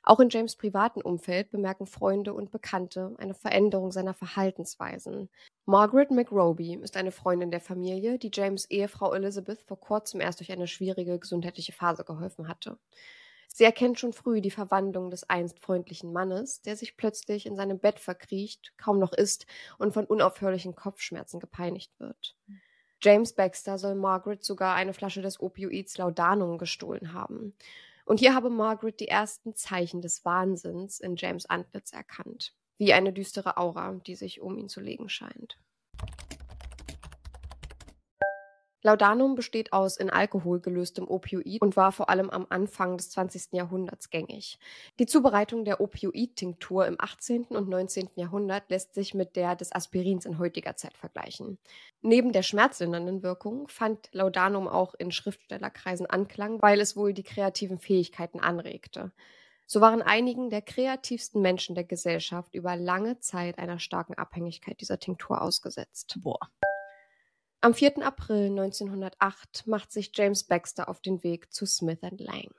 Auch 0.07 0.21
in 0.21 0.29
James' 0.29 0.55
privaten 0.55 1.01
Umfeld 1.01 1.51
bemerken 1.51 1.85
Freunde 1.85 2.33
und 2.33 2.49
Bekannte 2.49 3.13
eine 3.17 3.33
Veränderung 3.33 3.91
seiner 3.91 4.13
Verhaltensweisen. 4.13 5.29
Margaret 5.65 6.11
McRoby 6.11 6.75
ist 6.75 6.95
eine 6.95 7.11
Freundin 7.11 7.51
der 7.51 7.59
Familie, 7.59 8.17
die 8.17 8.31
James' 8.33 8.69
Ehefrau 8.69 9.13
Elizabeth 9.13 9.61
vor 9.63 9.77
kurzem 9.77 10.21
erst 10.21 10.39
durch 10.39 10.49
eine 10.49 10.67
schwierige 10.67 11.19
gesundheitliche 11.19 11.73
Phase 11.73 12.05
geholfen 12.05 12.47
hatte. 12.47 12.77
Sie 13.49 13.65
erkennt 13.65 13.99
schon 13.99 14.13
früh 14.13 14.39
die 14.39 14.49
Verwandlung 14.49 15.11
des 15.11 15.29
einst 15.29 15.59
freundlichen 15.59 16.13
Mannes, 16.13 16.61
der 16.61 16.77
sich 16.77 16.95
plötzlich 16.95 17.45
in 17.45 17.57
seinem 17.57 17.79
Bett 17.79 17.99
verkriecht, 17.99 18.77
kaum 18.77 18.99
noch 18.99 19.11
isst 19.11 19.45
und 19.77 19.93
von 19.93 20.05
unaufhörlichen 20.05 20.73
Kopfschmerzen 20.73 21.41
gepeinigt 21.41 21.91
wird. 21.99 22.37
James 23.01 23.33
Baxter 23.33 23.77
soll 23.77 23.95
Margaret 23.95 24.41
sogar 24.41 24.73
eine 24.75 24.93
Flasche 24.93 25.21
des 25.21 25.41
Opioids 25.41 25.97
Laudanum 25.97 26.57
gestohlen 26.57 27.11
haben. 27.11 27.53
Und 28.07 28.21
hier 28.21 28.33
habe 28.33 28.49
Margaret 28.49 29.01
die 29.01 29.09
ersten 29.09 29.53
Zeichen 29.53 30.01
des 30.01 30.23
Wahnsinns 30.23 31.01
in 31.01 31.17
James 31.17 31.45
Antlitz 31.45 31.91
erkannt, 31.91 32.53
wie 32.77 32.93
eine 32.93 33.11
düstere 33.11 33.57
Aura, 33.57 33.95
die 33.95 34.15
sich 34.15 34.39
um 34.39 34.57
ihn 34.57 34.69
zu 34.69 34.79
legen 34.79 35.09
scheint. 35.09 35.59
Laudanum 38.87 39.35
besteht 39.35 39.73
aus 39.73 39.97
in 39.97 40.09
Alkohol 40.09 40.61
gelöstem 40.61 41.09
Opioid 41.09 41.61
und 41.61 41.75
war 41.75 41.91
vor 41.91 42.09
allem 42.09 42.29
am 42.29 42.47
Anfang 42.47 42.95
des 42.95 43.09
20. 43.09 43.51
Jahrhunderts 43.51 44.09
gängig. 44.09 44.59
Die 44.97 45.05
Zubereitung 45.05 45.65
der 45.65 45.81
Opioid-Tinktur 45.81 46.87
im 46.87 46.95
18. 46.97 47.47
und 47.47 47.67
19. 47.67 48.11
Jahrhundert 48.15 48.69
lässt 48.69 48.93
sich 48.93 49.13
mit 49.13 49.35
der 49.35 49.57
des 49.57 49.75
Aspirins 49.75 50.25
in 50.25 50.39
heutiger 50.39 50.77
Zeit 50.77 50.95
vergleichen. 50.95 51.57
Neben 52.01 52.31
der 52.31 52.43
schmerzlindernden 52.43 53.23
Wirkung 53.23 53.67
fand 53.67 54.07
Laudanum 54.13 54.69
auch 54.69 54.93
in 54.93 55.11
Schriftstellerkreisen 55.11 56.05
Anklang, 56.05 56.61
weil 56.61 56.79
es 56.79 56.95
wohl 56.95 57.11
die 57.11 57.23
kreativen 57.23 57.79
Fähigkeiten 57.79 58.39
anregte. 58.39 59.11
So 59.65 59.81
waren 59.81 60.01
einigen 60.01 60.49
der 60.49 60.61
kreativsten 60.61 61.41
Menschen 61.41 61.75
der 61.75 61.83
Gesellschaft 61.83 62.55
über 62.55 62.77
lange 62.77 63.19
Zeit 63.19 63.59
einer 63.59 63.79
starken 63.79 64.13
Abhängigkeit 64.13 64.79
dieser 64.79 64.97
Tinktur 64.97 65.41
ausgesetzt. 65.41 66.19
Boah. 66.23 66.39
Am 67.67 67.73
4. 67.73 68.01
April 68.01 68.45
1908 68.45 69.67
macht 69.67 69.91
sich 69.91 70.11
James 70.15 70.45
Baxter 70.45 70.87
auf 70.87 71.01
den 71.01 71.21
Weg 71.21 71.51
zu 71.51 71.65
Smith 71.65 71.99
Lang. 72.01 72.55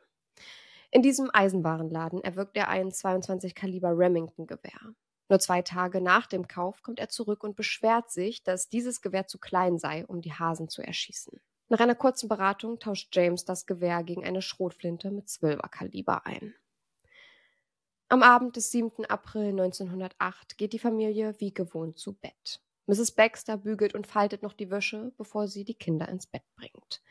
In 0.91 1.01
diesem 1.01 1.31
Eisenwarenladen 1.33 2.23
erwirkt 2.23 2.59
er 2.59 2.69
ein 2.69 2.93
22 2.93 3.55
Kaliber 3.55 3.97
Remington 3.97 4.47
Gewehr. 4.47 4.95
Nur 5.31 5.39
zwei 5.39 5.63
Tage 5.63 6.03
nach 6.03 6.27
dem 6.27 6.47
Kauf 6.47 6.83
kommt 6.83 7.01
er 7.01 7.09
zurück 7.09 7.43
und 7.43 7.57
beschwert 7.57 8.11
sich, 8.11 8.43
dass 8.43 8.69
dieses 8.69 9.01
Gewehr 9.01 9.27
zu 9.27 9.39
klein 9.39 9.79
sei, 9.79 10.05
um 10.05 10.21
die 10.21 10.35
Hasen 10.35 10.69
zu 10.69 10.83
erschießen. 10.83 11.41
Nach 11.71 11.81
einer 11.81 11.95
kurzen 11.95 12.29
Beratung 12.29 12.79
tauscht 12.79 13.09
James 13.17 13.47
das 13.47 13.65
Gewehr 13.65 14.03
gegen 14.03 14.27
eine 14.27 14.43
Schrotflinte 14.43 15.11
mit 15.11 15.29
12er 15.29 15.71
Kaliber 15.71 16.27
ein. 16.27 16.55
Am 18.11 18.23
Abend 18.23 18.57
des 18.57 18.71
7. 18.73 19.07
April 19.07 19.59
1908 19.59 20.59
geht 20.59 20.75
die 20.75 20.79
Familie 20.79 21.35
wie 21.39 21.55
gewohnt 21.55 21.97
zu 21.97 22.13
Bett. 22.13 22.61
Mrs. 22.89 23.13
Baxter 23.13 23.59
bügelt 23.59 23.95
und 23.95 24.07
faltet 24.07 24.43
noch 24.43 24.55
die 24.55 24.71
Wäsche, 24.71 25.13
bevor 25.19 25.47
sie 25.47 25.65
die 25.65 25.75
Kinder 25.75 26.09
ins 26.09 26.27
Bett 26.27 26.45
bringt. 26.57 27.03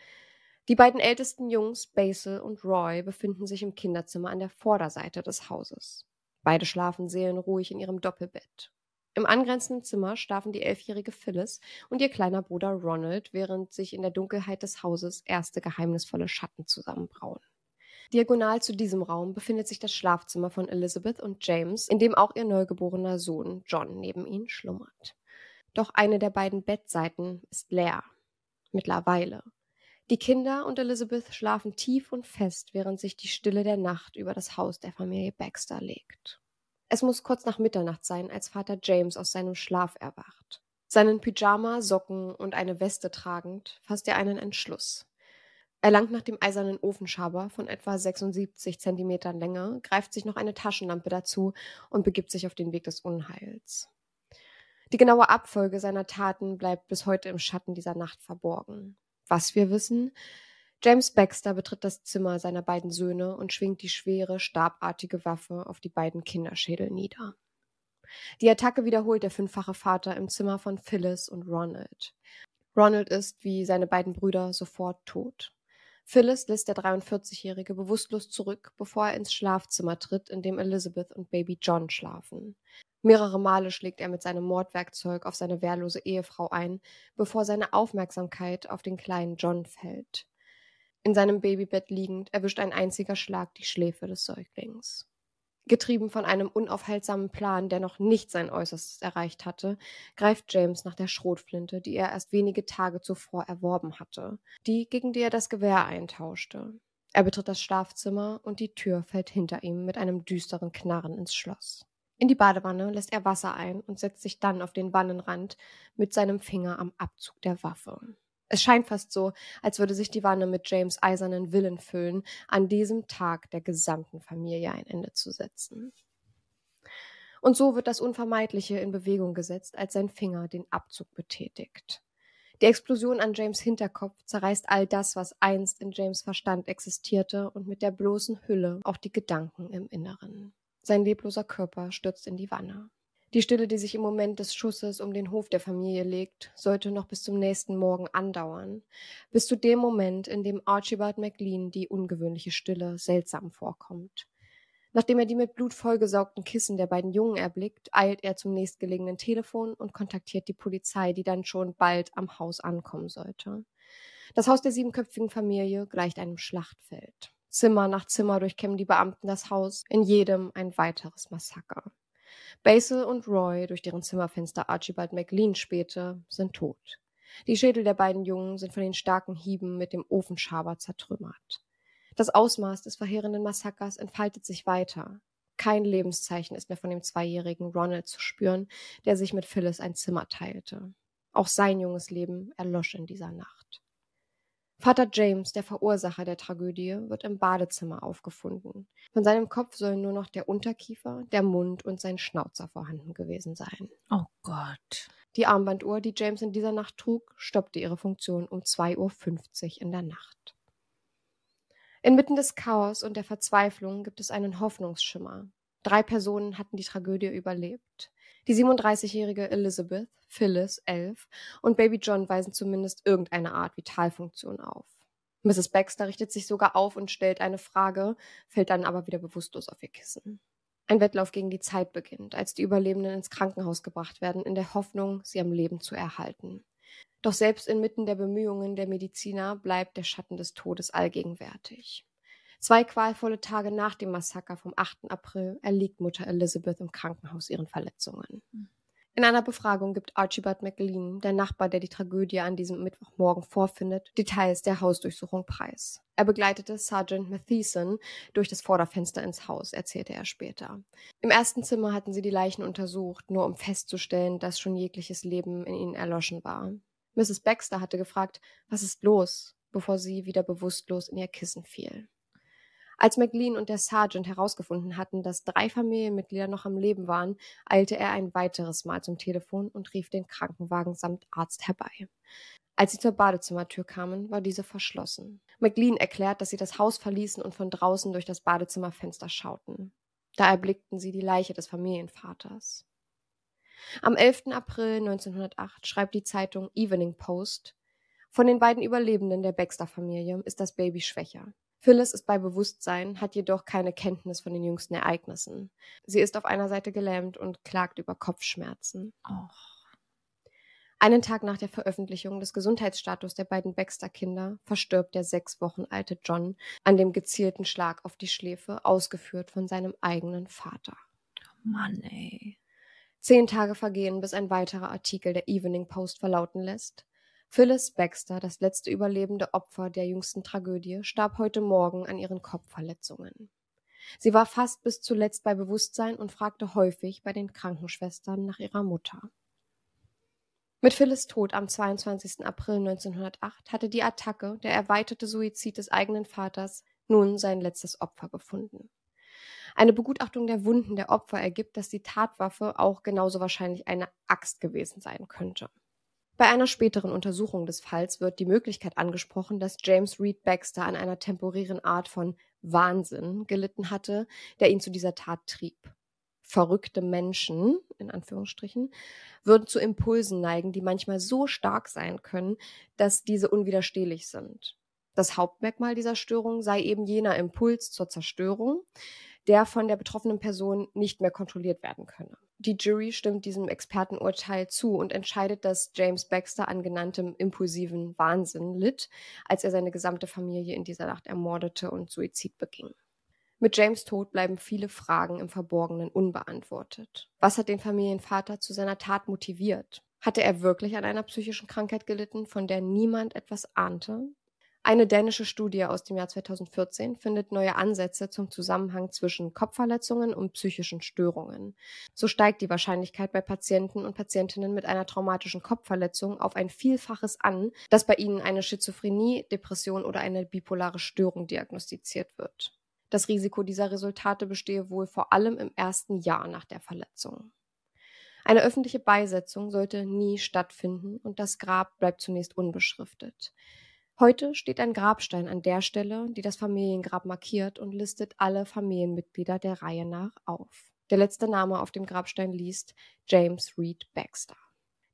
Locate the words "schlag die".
93.16-93.64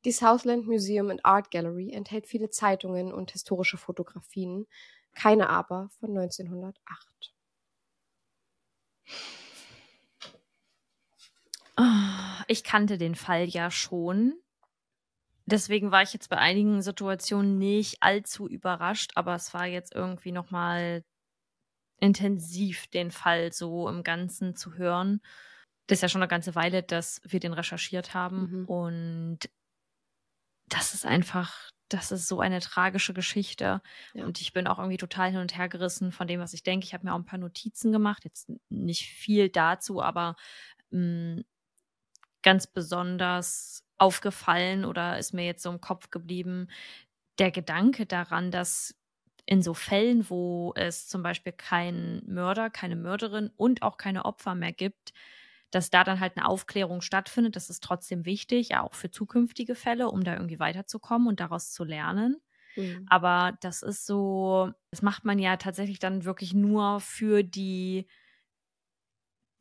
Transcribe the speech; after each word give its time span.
Die 0.05 0.13
Southland 0.13 0.67
Museum 0.67 1.09
and 1.09 1.25
Art 1.25 1.51
Gallery 1.51 1.91
enthält 1.91 2.27
viele 2.27 2.49
Zeitungen 2.49 3.11
und 3.11 3.31
historische 3.31 3.77
Fotografien, 3.77 4.67
keine 5.13 5.49
aber 5.49 5.89
von 5.99 6.17
1908. 6.17 7.33
Ah, 11.75 12.45
ich 12.47 12.63
kannte 12.63 12.97
den 12.97 13.15
Fall 13.15 13.49
ja 13.49 13.69
schon. 13.69 14.42
Deswegen 15.45 15.91
war 15.91 16.01
ich 16.01 16.13
jetzt 16.13 16.29
bei 16.29 16.38
einigen 16.38 16.82
Situationen 16.82 17.58
nicht 17.58 17.97
allzu 18.01 18.47
überrascht, 18.47 19.12
aber 19.15 19.36
es 19.36 19.53
war 19.53 19.65
jetzt 19.65 19.93
irgendwie 19.93 20.32
nochmal 20.32 21.03
intensiv, 21.99 22.88
den 22.88 23.12
Fall 23.12 23.51
so 23.53 23.88
im 23.89 24.03
Ganzen 24.03 24.56
zu 24.56 24.75
hören. 24.75 25.21
Das 25.88 25.97
ist 25.97 26.01
ja 26.01 26.10
schon 26.10 26.21
eine 26.21 26.29
ganze 26.29 26.56
Weile, 26.56 26.84
dass 26.84 27.21
wir 27.25 27.39
den 27.39 27.53
recherchiert 27.53 28.13
haben. 28.13 28.62
Mhm. 28.62 28.65
Und 28.65 29.39
das 30.69 30.93
ist 30.93 31.06
einfach, 31.06 31.69
das 31.89 32.12
ist 32.12 32.27
so 32.27 32.39
eine 32.39 32.60
tragische 32.62 33.13
Geschichte. 33.13 33.82
Ja. 34.13 34.25
Und 34.25 34.41
ich 34.41 34.53
bin 34.53 34.67
auch 34.67 34.79
irgendwie 34.79 34.97
total 34.97 35.32
hin 35.32 35.39
und 35.39 35.58
her 35.58 35.69
gerissen 35.69 36.12
von 36.12 36.27
dem, 36.27 36.39
was 36.39 36.53
ich 36.53 36.63
denke. 36.63 36.86
Ich 36.86 36.93
habe 36.93 37.06
mir 37.06 37.13
auch 37.13 37.19
ein 37.19 37.25
paar 37.25 37.39
Notizen 37.39 37.91
gemacht, 37.91 38.23
jetzt 38.23 38.49
nicht 38.69 39.06
viel 39.06 39.49
dazu, 39.49 40.01
aber 40.01 40.36
mh, 40.91 41.43
ganz 42.43 42.67
besonders 42.67 43.82
aufgefallen 43.97 44.86
oder 44.86 45.17
ist 45.19 45.34
mir 45.34 45.45
jetzt 45.45 45.63
so 45.63 45.69
im 45.71 45.82
Kopf 45.82 46.10
geblieben, 46.12 46.67
der 47.39 47.51
Gedanke 47.51 48.06
daran, 48.06 48.51
dass 48.51 48.95
in 49.45 49.62
so 49.62 49.73
Fällen, 49.73 50.29
wo 50.29 50.73
es 50.75 51.08
zum 51.08 51.23
Beispiel 51.23 51.51
keinen 51.53 52.23
Mörder, 52.34 52.69
keine 52.69 52.95
Mörderin 52.95 53.51
und 53.58 53.82
auch 53.84 53.97
keine 53.97 54.25
Opfer 54.25 54.56
mehr 54.56 54.71
gibt, 54.71 55.13
dass 55.71 55.89
da 55.89 56.03
dann 56.03 56.19
halt 56.19 56.38
eine 56.38 56.47
Aufklärung 56.47 57.01
stattfindet. 57.01 57.56
Das 57.56 57.69
ist 57.69 57.84
trotzdem 57.84 58.25
wichtig, 58.25 58.69
ja 58.69 58.84
auch 58.84 58.93
für 58.93 59.12
zukünftige 59.12 59.75
Fälle, 59.75 60.10
um 60.10 60.23
da 60.23 60.34
irgendwie 60.36 60.60
weiterzukommen 60.60 61.27
und 61.27 61.39
daraus 61.39 61.71
zu 61.73 61.84
lernen. 61.84 62.41
Mhm. 62.75 63.08
Aber 63.08 63.58
das 63.62 63.82
ist 63.84 64.06
so, 64.06 64.71
das 64.91 65.01
macht 65.01 65.25
man 65.25 65.39
ja 65.39 65.58
tatsächlich 65.58 65.99
dann 65.99 66.25
wirklich 66.25 66.53
nur 66.53 66.99
für 66.99 67.43
die, 67.43 68.08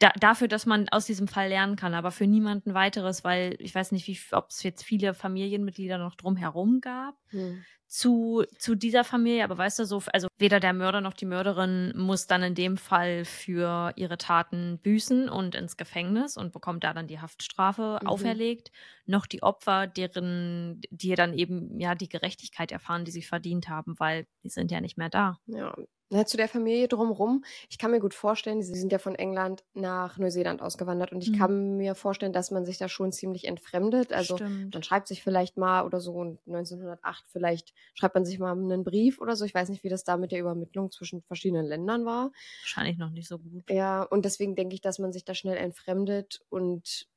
da, 0.02 0.10
dafür, 0.18 0.48
dass 0.48 0.66
man 0.66 0.88
aus 0.90 1.06
diesem 1.06 1.28
Fall 1.28 1.48
lernen 1.48 1.76
kann, 1.76 1.94
aber 1.94 2.10
für 2.10 2.26
niemanden 2.26 2.74
weiteres, 2.74 3.24
weil 3.24 3.56
ich 3.58 3.74
weiß 3.74 3.92
nicht, 3.92 4.06
wie, 4.08 4.18
ob 4.32 4.50
es 4.50 4.62
jetzt 4.62 4.84
viele 4.84 5.14
Familienmitglieder 5.14 5.98
noch 5.98 6.14
drumherum 6.16 6.80
gab 6.80 7.16
Mhm. 7.32 7.64
zu, 7.86 8.44
zu 8.58 8.74
dieser 8.74 9.04
Familie, 9.04 9.44
aber 9.44 9.58
weißt 9.58 9.80
du, 9.80 9.84
so, 9.84 10.02
also 10.14 10.28
weder 10.38 10.60
der 10.60 10.72
Mörder 10.72 11.02
noch 11.02 11.12
die 11.12 11.26
Mörderin 11.26 11.92
muss 11.94 12.26
dann 12.26 12.42
in 12.42 12.54
dem 12.54 12.78
Fall 12.78 13.26
für 13.26 13.92
ihre 13.96 14.16
Taten 14.16 14.78
büßen 14.82 15.28
und 15.28 15.54
ins 15.54 15.76
Gefängnis 15.76 16.38
und 16.38 16.52
bekommt 16.52 16.84
da 16.84 16.94
dann 16.94 17.06
die 17.06 17.20
Haftstrafe 17.20 18.00
Mhm. 18.00 18.06
auferlegt, 18.06 18.70
noch 19.04 19.26
die 19.26 19.42
Opfer, 19.42 19.86
deren, 19.86 20.80
die 20.90 21.14
dann 21.14 21.34
eben 21.34 21.78
ja 21.80 21.94
die 21.94 22.08
Gerechtigkeit 22.08 22.72
erfahren, 22.72 23.04
die 23.04 23.10
sie 23.10 23.22
verdient 23.22 23.68
haben, 23.68 23.94
weil 24.00 24.26
die 24.42 24.48
sind 24.48 24.70
ja 24.70 24.80
nicht 24.80 24.96
mehr 24.96 25.10
da. 25.10 25.38
Ja. 25.46 25.74
Ja, 26.12 26.26
zu 26.26 26.36
der 26.36 26.46
Familie 26.48 26.88
drumherum. 26.88 27.42
Ich 27.70 27.78
kann 27.78 27.90
mir 27.90 27.98
gut 27.98 28.12
vorstellen, 28.12 28.60
sie 28.62 28.74
sind 28.74 28.92
ja 28.92 28.98
von 28.98 29.14
England 29.14 29.64
nach 29.72 30.18
Neuseeland 30.18 30.60
ausgewandert 30.60 31.10
und 31.10 31.22
ich 31.22 31.32
Mhm. 31.32 31.32
kann 31.32 31.78
mir 31.78 31.94
vorstellen, 31.94 32.34
dass 32.34 32.50
man 32.50 32.66
sich 32.66 32.76
da 32.76 32.90
schon 32.90 33.12
ziemlich 33.12 33.46
entfremdet. 33.46 34.12
Also 34.12 34.40
Stimmt. 34.40 34.74
man 34.74 34.82
schreibt 34.82 35.08
sich 35.08 35.22
vielleicht 35.22 35.56
mal 35.56 35.86
oder 35.86 36.00
so 36.00 36.12
und 36.12 36.46
1908 36.46 37.24
vielleicht 37.28 37.72
schreibt 37.94 38.14
man 38.14 38.26
sich 38.26 38.38
mal 38.38 38.52
einen 38.52 38.84
Brief 38.84 39.20
oder 39.22 39.36
so. 39.36 39.46
Ich 39.46 39.54
weiß 39.54 39.70
nicht, 39.70 39.84
wie 39.84 39.88
das 39.88 40.04
da 40.04 40.18
mit 40.18 40.32
der 40.32 40.40
Übermittlung 40.40 40.90
zwischen 40.90 41.22
verschiedenen 41.22 41.64
Ländern 41.64 42.04
war. 42.04 42.32
Wahrscheinlich 42.62 42.98
noch 42.98 43.10
nicht 43.10 43.28
so 43.28 43.38
gut. 43.38 43.64
Ja, 43.68 44.02
und 44.04 44.24
deswegen 44.24 44.54
denke 44.54 44.74
ich, 44.74 44.80
dass 44.80 44.98
man 45.00 45.12
sich 45.12 45.24
da 45.24 45.34
schnell 45.34 45.56
entfremdet 45.56 46.44
und 46.48 47.08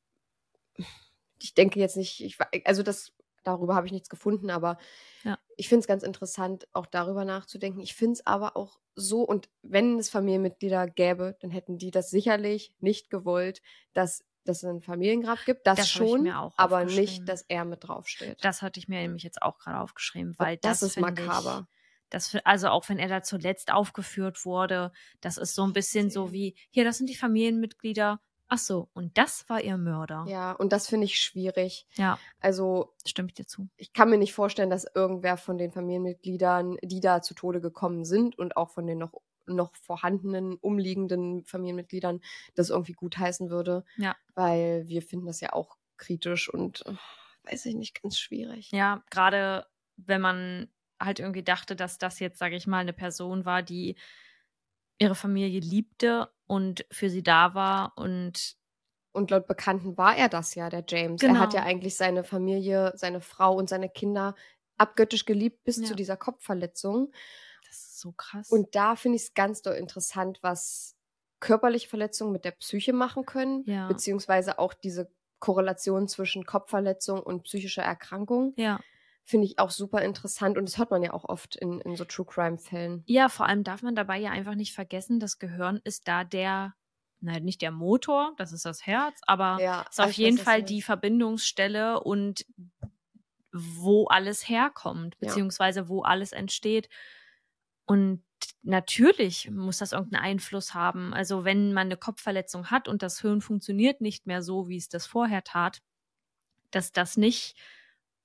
ich 1.41 1.53
denke 1.53 1.79
jetzt 1.79 1.97
nicht, 1.97 2.21
ich, 2.23 2.37
also 2.65 2.81
das, 2.83 3.11
darüber 3.45 3.75
habe 3.75 3.87
ich 3.87 3.93
nichts 3.93 4.09
gefunden, 4.09 4.49
aber 4.49 4.77
Ja. 5.23 5.37
ich 5.57 5.69
finde 5.69 5.81
es 5.81 5.87
ganz 5.87 6.03
interessant, 6.03 6.67
auch 6.73 6.85
darüber 6.85 7.23
nachzudenken. 7.25 7.79
Ich 7.79 7.95
finde 7.95 8.13
es 8.13 8.25
aber 8.25 8.57
auch 8.57 8.79
so, 8.95 9.21
und 9.23 9.49
wenn 9.61 9.97
es 9.99 10.09
Familienmitglieder 10.09 10.87
gäbe, 10.87 11.37
dann 11.41 11.51
hätten 11.51 11.77
die 11.77 11.91
das 11.91 12.09
sicherlich 12.09 12.73
nicht 12.79 13.09
gewollt, 13.09 13.61
dass 13.93 14.23
dass 14.47 14.57
es 14.61 14.69
ein 14.69 14.79
Familiengrab 14.83 15.39
gibt. 15.47 15.65
Das, 15.65 15.77
Das 15.77 15.89
schon, 15.89 16.21
mir 16.21 16.39
auch 16.39 16.53
aber 16.59 16.85
nicht, 16.85 17.27
dass 17.27 17.41
er 17.47 17.65
mit 17.65 17.83
draufsteht. 17.87 18.37
Das 18.45 18.61
hatte 18.61 18.79
ich 18.79 18.87
mir 18.87 18.99
nämlich 19.01 19.23
jetzt 19.23 19.41
auch 19.41 19.57
gerade 19.57 19.79
aufgeschrieben, 19.79 20.35
weil 20.37 20.57
das 20.57 20.81
das, 20.81 20.89
ist 20.89 20.93
finde 21.03 21.13
ich- 21.19 21.27
makaber. 21.27 21.67
Das, 22.11 22.35
also 22.43 22.67
auch 22.67 22.87
wenn 22.87 22.99
er 22.99 23.07
da 23.07 23.23
zuletzt 23.23 23.73
aufgeführt 23.73 24.45
wurde, 24.45 24.91
das 25.19 25.37
ist 25.37 25.55
so 25.55 25.63
ein 25.63 25.73
bisschen 25.73 26.11
so 26.11 26.31
wie, 26.31 26.55
hier, 26.69 26.83
das 26.83 26.99
sind 26.99 27.09
die 27.09 27.15
Familienmitglieder, 27.15 28.21
Ach 28.47 28.57
so, 28.59 28.89
und 28.93 29.17
das 29.17 29.49
war 29.49 29.61
ihr 29.61 29.77
Mörder. 29.77 30.25
Ja, 30.27 30.51
und 30.51 30.71
das 30.71 30.87
finde 30.87 31.05
ich 31.05 31.19
schwierig. 31.19 31.87
Ja, 31.95 32.19
Also 32.39 32.93
stimme 33.05 33.29
ich 33.29 33.33
dir 33.33 33.47
zu. 33.47 33.69
ich 33.77 33.91
kann 33.93 34.09
mir 34.09 34.17
nicht 34.17 34.33
vorstellen, 34.33 34.69
dass 34.69 34.85
irgendwer 34.93 35.37
von 35.37 35.57
den 35.57 35.71
Familienmitgliedern, 35.71 36.77
die 36.83 36.99
da 36.99 37.21
zu 37.21 37.33
Tode 37.33 37.59
gekommen 37.61 38.05
sind 38.05 38.37
und 38.37 38.55
auch 38.55 38.69
von 38.69 38.85
den 38.85 38.99
noch, 38.99 39.13
noch 39.47 39.75
vorhandenen, 39.75 40.55
umliegenden 40.55 41.43
Familienmitgliedern, 41.43 42.21
das 42.53 42.69
irgendwie 42.69 42.93
gutheißen 42.93 43.49
würde. 43.49 43.83
Ja. 43.97 44.15
Weil 44.35 44.87
wir 44.87 45.01
finden 45.01 45.25
das 45.25 45.41
ja 45.41 45.53
auch 45.53 45.77
kritisch 45.97 46.47
und 46.47 46.85
äh, 46.85 46.93
weiß 47.51 47.65
ich 47.65 47.75
nicht, 47.75 48.01
ganz 48.01 48.19
schwierig. 48.19 48.71
Ja, 48.71 49.03
gerade 49.09 49.65
wenn 49.97 50.21
man 50.21 50.69
halt 50.99 51.19
irgendwie 51.19 51.43
dachte, 51.43 51.75
dass 51.75 51.97
das 51.97 52.19
jetzt, 52.19 52.37
sage 52.39 52.55
ich 52.55 52.67
mal, 52.67 52.79
eine 52.79 52.93
Person 52.93 53.45
war, 53.45 53.63
die 53.63 53.95
ihre 54.99 55.15
Familie 55.15 55.59
liebte 55.59 56.29
und 56.47 56.85
für 56.91 57.09
sie 57.09 57.23
da 57.23 57.53
war 57.53 57.93
und 57.97 58.55
Und 59.11 59.31
laut 59.31 59.47
Bekannten 59.47 59.97
war 59.97 60.15
er 60.17 60.27
das 60.29 60.55
ja, 60.55 60.69
der 60.69 60.83
James. 60.87 61.21
Er 61.23 61.39
hat 61.39 61.51
Genau. 61.51 61.61
ja 61.63 61.63
eigentlich 61.67 61.95
seine 61.95 62.23
Familie, 62.25 62.91
seine 62.95 63.21
Frau 63.21 63.55
und 63.55 63.69
seine 63.69 63.87
Kinder 63.89 64.35
abgöttisch 64.77 65.25
geliebt 65.25 65.63
bis 65.63 65.77
Ja. 65.77 65.83
zu 65.85 65.95
dieser 65.95 66.17
Kopfverletzung. 66.17 67.11
das 67.67 67.77
ist 67.79 67.99
so 68.01 68.11
krass. 68.11 68.49
Und 68.51 68.75
da 68.75 68.95
finde 68.95 69.15
ich 69.15 69.23
es 69.23 69.33
ganz 69.33 69.61
doll 69.61 69.75
interessant, 69.75 70.39
was 70.41 70.95
körperliche 71.39 71.87
Verletzungen 71.89 72.31
mit 72.31 72.43
der 72.45 72.51
Psyche 72.51 72.93
machen 72.93 73.25
können, 73.25 73.63
Ja. 73.65 73.87
beziehungsweise 73.87 74.59
auch 74.59 74.73
diese 74.73 75.09
Korrelation 75.39 76.07
zwischen 76.07 76.45
Kopfverletzung 76.45 77.19
und 77.21 77.43
psychischer 77.43 77.83
Erkrankung. 77.83 78.53
ja. 78.57 78.79
Finde 79.27 79.47
ich 79.47 79.57
auch 79.57 79.71
super 79.71 80.01
interessant 80.03 80.57
und 80.57 80.69
das 80.69 80.77
hört 80.77 80.91
man 80.91 81.01
ja 81.01 81.11
auch 81.13 81.25
oft 81.25 81.55
in, 81.55 81.81
in 81.81 81.95
so 81.95 82.05
True 82.05 82.25
Crime-Fällen. 82.27 83.03
Ja, 83.07 83.27
vor 83.27 83.47
allem 83.47 83.63
darf 83.63 83.81
man 83.81 83.95
dabei 83.95 84.19
ja 84.19 84.29
einfach 84.31 84.55
nicht 84.55 84.73
vergessen, 84.73 85.19
das 85.19 85.39
Gehirn 85.39 85.81
ist 85.83 86.07
da 86.07 86.23
der, 86.23 86.75
nein, 87.21 87.43
nicht 87.43 87.61
der 87.63 87.71
Motor, 87.71 88.33
das 88.37 88.53
ist 88.53 88.65
das 88.65 88.85
Herz, 88.85 89.19
aber 89.25 89.57
Ja, 89.61 89.81
ist 89.89 89.99
auf 89.99 90.11
jeden 90.13 90.37
Fall 90.37 90.61
die. 90.63 90.81
Verbindungsstelle 90.83 91.99
und 92.01 92.45
wo 93.51 94.05
alles 94.07 94.47
herkommt, 94.47 95.15
Ja. 95.19 95.19
beziehungsweise 95.29 95.87
wo 95.87 96.01
alles 96.03 96.31
entsteht. 96.31 96.89
Und 97.85 98.23
natürlich 98.63 99.49
muss 99.51 99.77
das 99.77 99.91
irgendeinen 99.93 100.23
Einfluss 100.23 100.73
haben. 100.73 101.13
Also 101.13 101.45
wenn 101.45 101.73
man 101.73 101.87
eine 101.87 101.97
Kopfverletzung 101.97 102.69
hat 102.71 102.87
und 102.87 103.01
das 103.01 103.21
Hirn 103.21 103.41
funktioniert 103.41 104.01
nicht 104.01 104.27
mehr 104.27 104.41
so, 104.41 104.67
wie 104.67 104.77
es 104.77 104.89
das 104.89 105.05
vorher 105.05 105.43
tat, 105.43 105.81
dass 106.71 106.91
das 106.91 107.17
nicht 107.17 107.55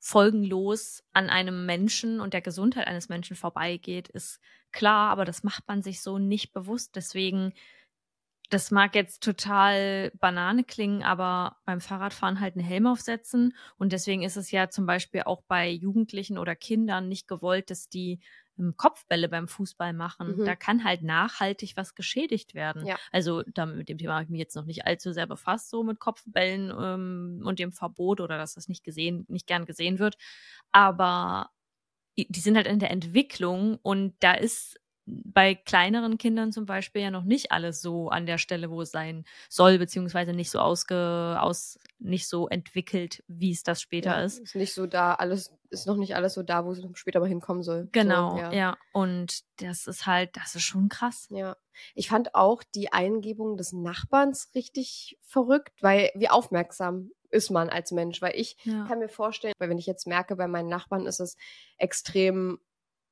folgenlos 0.00 1.04
an 1.12 1.30
einem 1.30 1.66
Menschen 1.66 2.20
und 2.20 2.34
der 2.34 2.40
Gesundheit 2.40 2.86
eines 2.88 3.08
Menschen 3.10 3.36
vorbeigeht, 3.36 4.08
ist 4.08 4.40
klar, 4.72 5.10
aber 5.10 5.24
das 5.24 5.42
macht 5.44 5.68
man 5.68 5.82
sich 5.82 6.00
so 6.02 6.18
nicht 6.18 6.52
bewusst. 6.52 6.96
Deswegen, 6.96 7.52
das 8.50 8.70
mag 8.72 8.94
jetzt 8.96 9.22
total 9.22 10.10
Banane 10.18 10.64
klingen, 10.64 11.02
aber 11.04 11.58
beim 11.64 11.80
Fahrradfahren 11.80 12.40
halt 12.40 12.56
einen 12.56 12.64
Helm 12.66 12.86
aufsetzen. 12.86 13.54
Und 13.78 13.92
deswegen 13.92 14.22
ist 14.22 14.36
es 14.36 14.50
ja 14.50 14.70
zum 14.70 14.86
Beispiel 14.86 15.22
auch 15.22 15.42
bei 15.46 15.68
Jugendlichen 15.70 16.38
oder 16.38 16.56
Kindern 16.56 17.08
nicht 17.08 17.28
gewollt, 17.28 17.70
dass 17.70 17.88
die 17.88 18.20
Kopfbälle 18.76 19.28
beim 19.28 19.48
Fußball 19.48 19.92
machen. 19.92 20.38
Mhm. 20.38 20.44
Da 20.44 20.56
kann 20.56 20.84
halt 20.84 21.02
nachhaltig 21.02 21.76
was 21.76 21.94
geschädigt 21.94 22.54
werden. 22.54 22.86
Ja. 22.86 22.96
Also 23.12 23.42
da, 23.42 23.66
mit 23.66 23.88
dem 23.88 23.98
Thema 23.98 24.14
habe 24.14 24.24
ich 24.24 24.30
mich 24.30 24.38
jetzt 24.38 24.56
noch 24.56 24.66
nicht 24.66 24.86
allzu 24.86 25.12
sehr 25.12 25.26
befasst, 25.26 25.70
so 25.70 25.82
mit 25.82 25.98
Kopfbällen 25.98 26.72
ähm, 26.78 27.42
und 27.44 27.58
dem 27.58 27.72
Verbot 27.72 28.20
oder 28.20 28.38
dass 28.38 28.54
das 28.54 28.68
nicht 28.68 28.84
gesehen, 28.84 29.24
nicht 29.28 29.46
gern 29.46 29.66
gesehen 29.66 29.98
wird. 29.98 30.16
Aber 30.72 31.50
die 32.18 32.26
die 32.30 32.40
sind 32.40 32.56
halt 32.56 32.66
in 32.66 32.78
der 32.78 32.90
Entwicklung 32.90 33.78
und 33.82 34.14
da 34.20 34.32
ist 34.34 34.79
bei 35.24 35.54
kleineren 35.54 36.18
Kindern 36.18 36.52
zum 36.52 36.66
Beispiel 36.66 37.02
ja 37.02 37.10
noch 37.10 37.24
nicht 37.24 37.52
alles 37.52 37.82
so 37.82 38.08
an 38.08 38.26
der 38.26 38.38
Stelle, 38.38 38.70
wo 38.70 38.82
es 38.82 38.90
sein 38.90 39.24
soll, 39.48 39.78
beziehungsweise 39.78 40.32
nicht 40.32 40.50
so 40.50 40.58
ausge, 40.60 41.36
aus, 41.40 41.78
nicht 41.98 42.28
so 42.28 42.48
entwickelt, 42.48 43.22
wie 43.26 43.50
es 43.52 43.62
das 43.62 43.80
später 43.80 44.18
ja, 44.18 44.22
ist. 44.22 44.38
Ist 44.38 44.54
nicht 44.54 44.74
so 44.74 44.86
da, 44.86 45.14
alles, 45.14 45.52
ist 45.70 45.86
noch 45.86 45.96
nicht 45.96 46.14
alles 46.14 46.34
so 46.34 46.42
da, 46.42 46.64
wo 46.64 46.72
es 46.72 46.82
später 46.94 47.20
mal 47.20 47.28
hinkommen 47.28 47.62
soll. 47.62 47.88
Genau, 47.92 48.32
so, 48.32 48.38
ja. 48.38 48.52
ja. 48.52 48.78
Und 48.92 49.40
das 49.56 49.86
ist 49.86 50.06
halt, 50.06 50.36
das 50.36 50.54
ist 50.54 50.62
schon 50.62 50.88
krass. 50.88 51.26
Ja, 51.30 51.56
ich 51.94 52.08
fand 52.08 52.34
auch 52.34 52.62
die 52.74 52.92
Eingebung 52.92 53.56
des 53.56 53.72
Nachbarns 53.72 54.50
richtig 54.54 55.18
verrückt, 55.22 55.82
weil 55.82 56.10
wie 56.14 56.28
aufmerksam 56.28 57.10
ist 57.30 57.50
man 57.50 57.68
als 57.68 57.92
Mensch, 57.92 58.20
weil 58.20 58.34
ich 58.34 58.56
Ja. 58.64 58.84
kann 58.86 58.98
mir 58.98 59.08
vorstellen, 59.08 59.54
weil 59.58 59.70
wenn 59.70 59.78
ich 59.78 59.86
jetzt 59.86 60.06
merke, 60.06 60.36
bei 60.36 60.48
meinen 60.48 60.68
Nachbarn 60.68 61.06
ist 61.06 61.20
es 61.20 61.36
extrem 61.78 62.58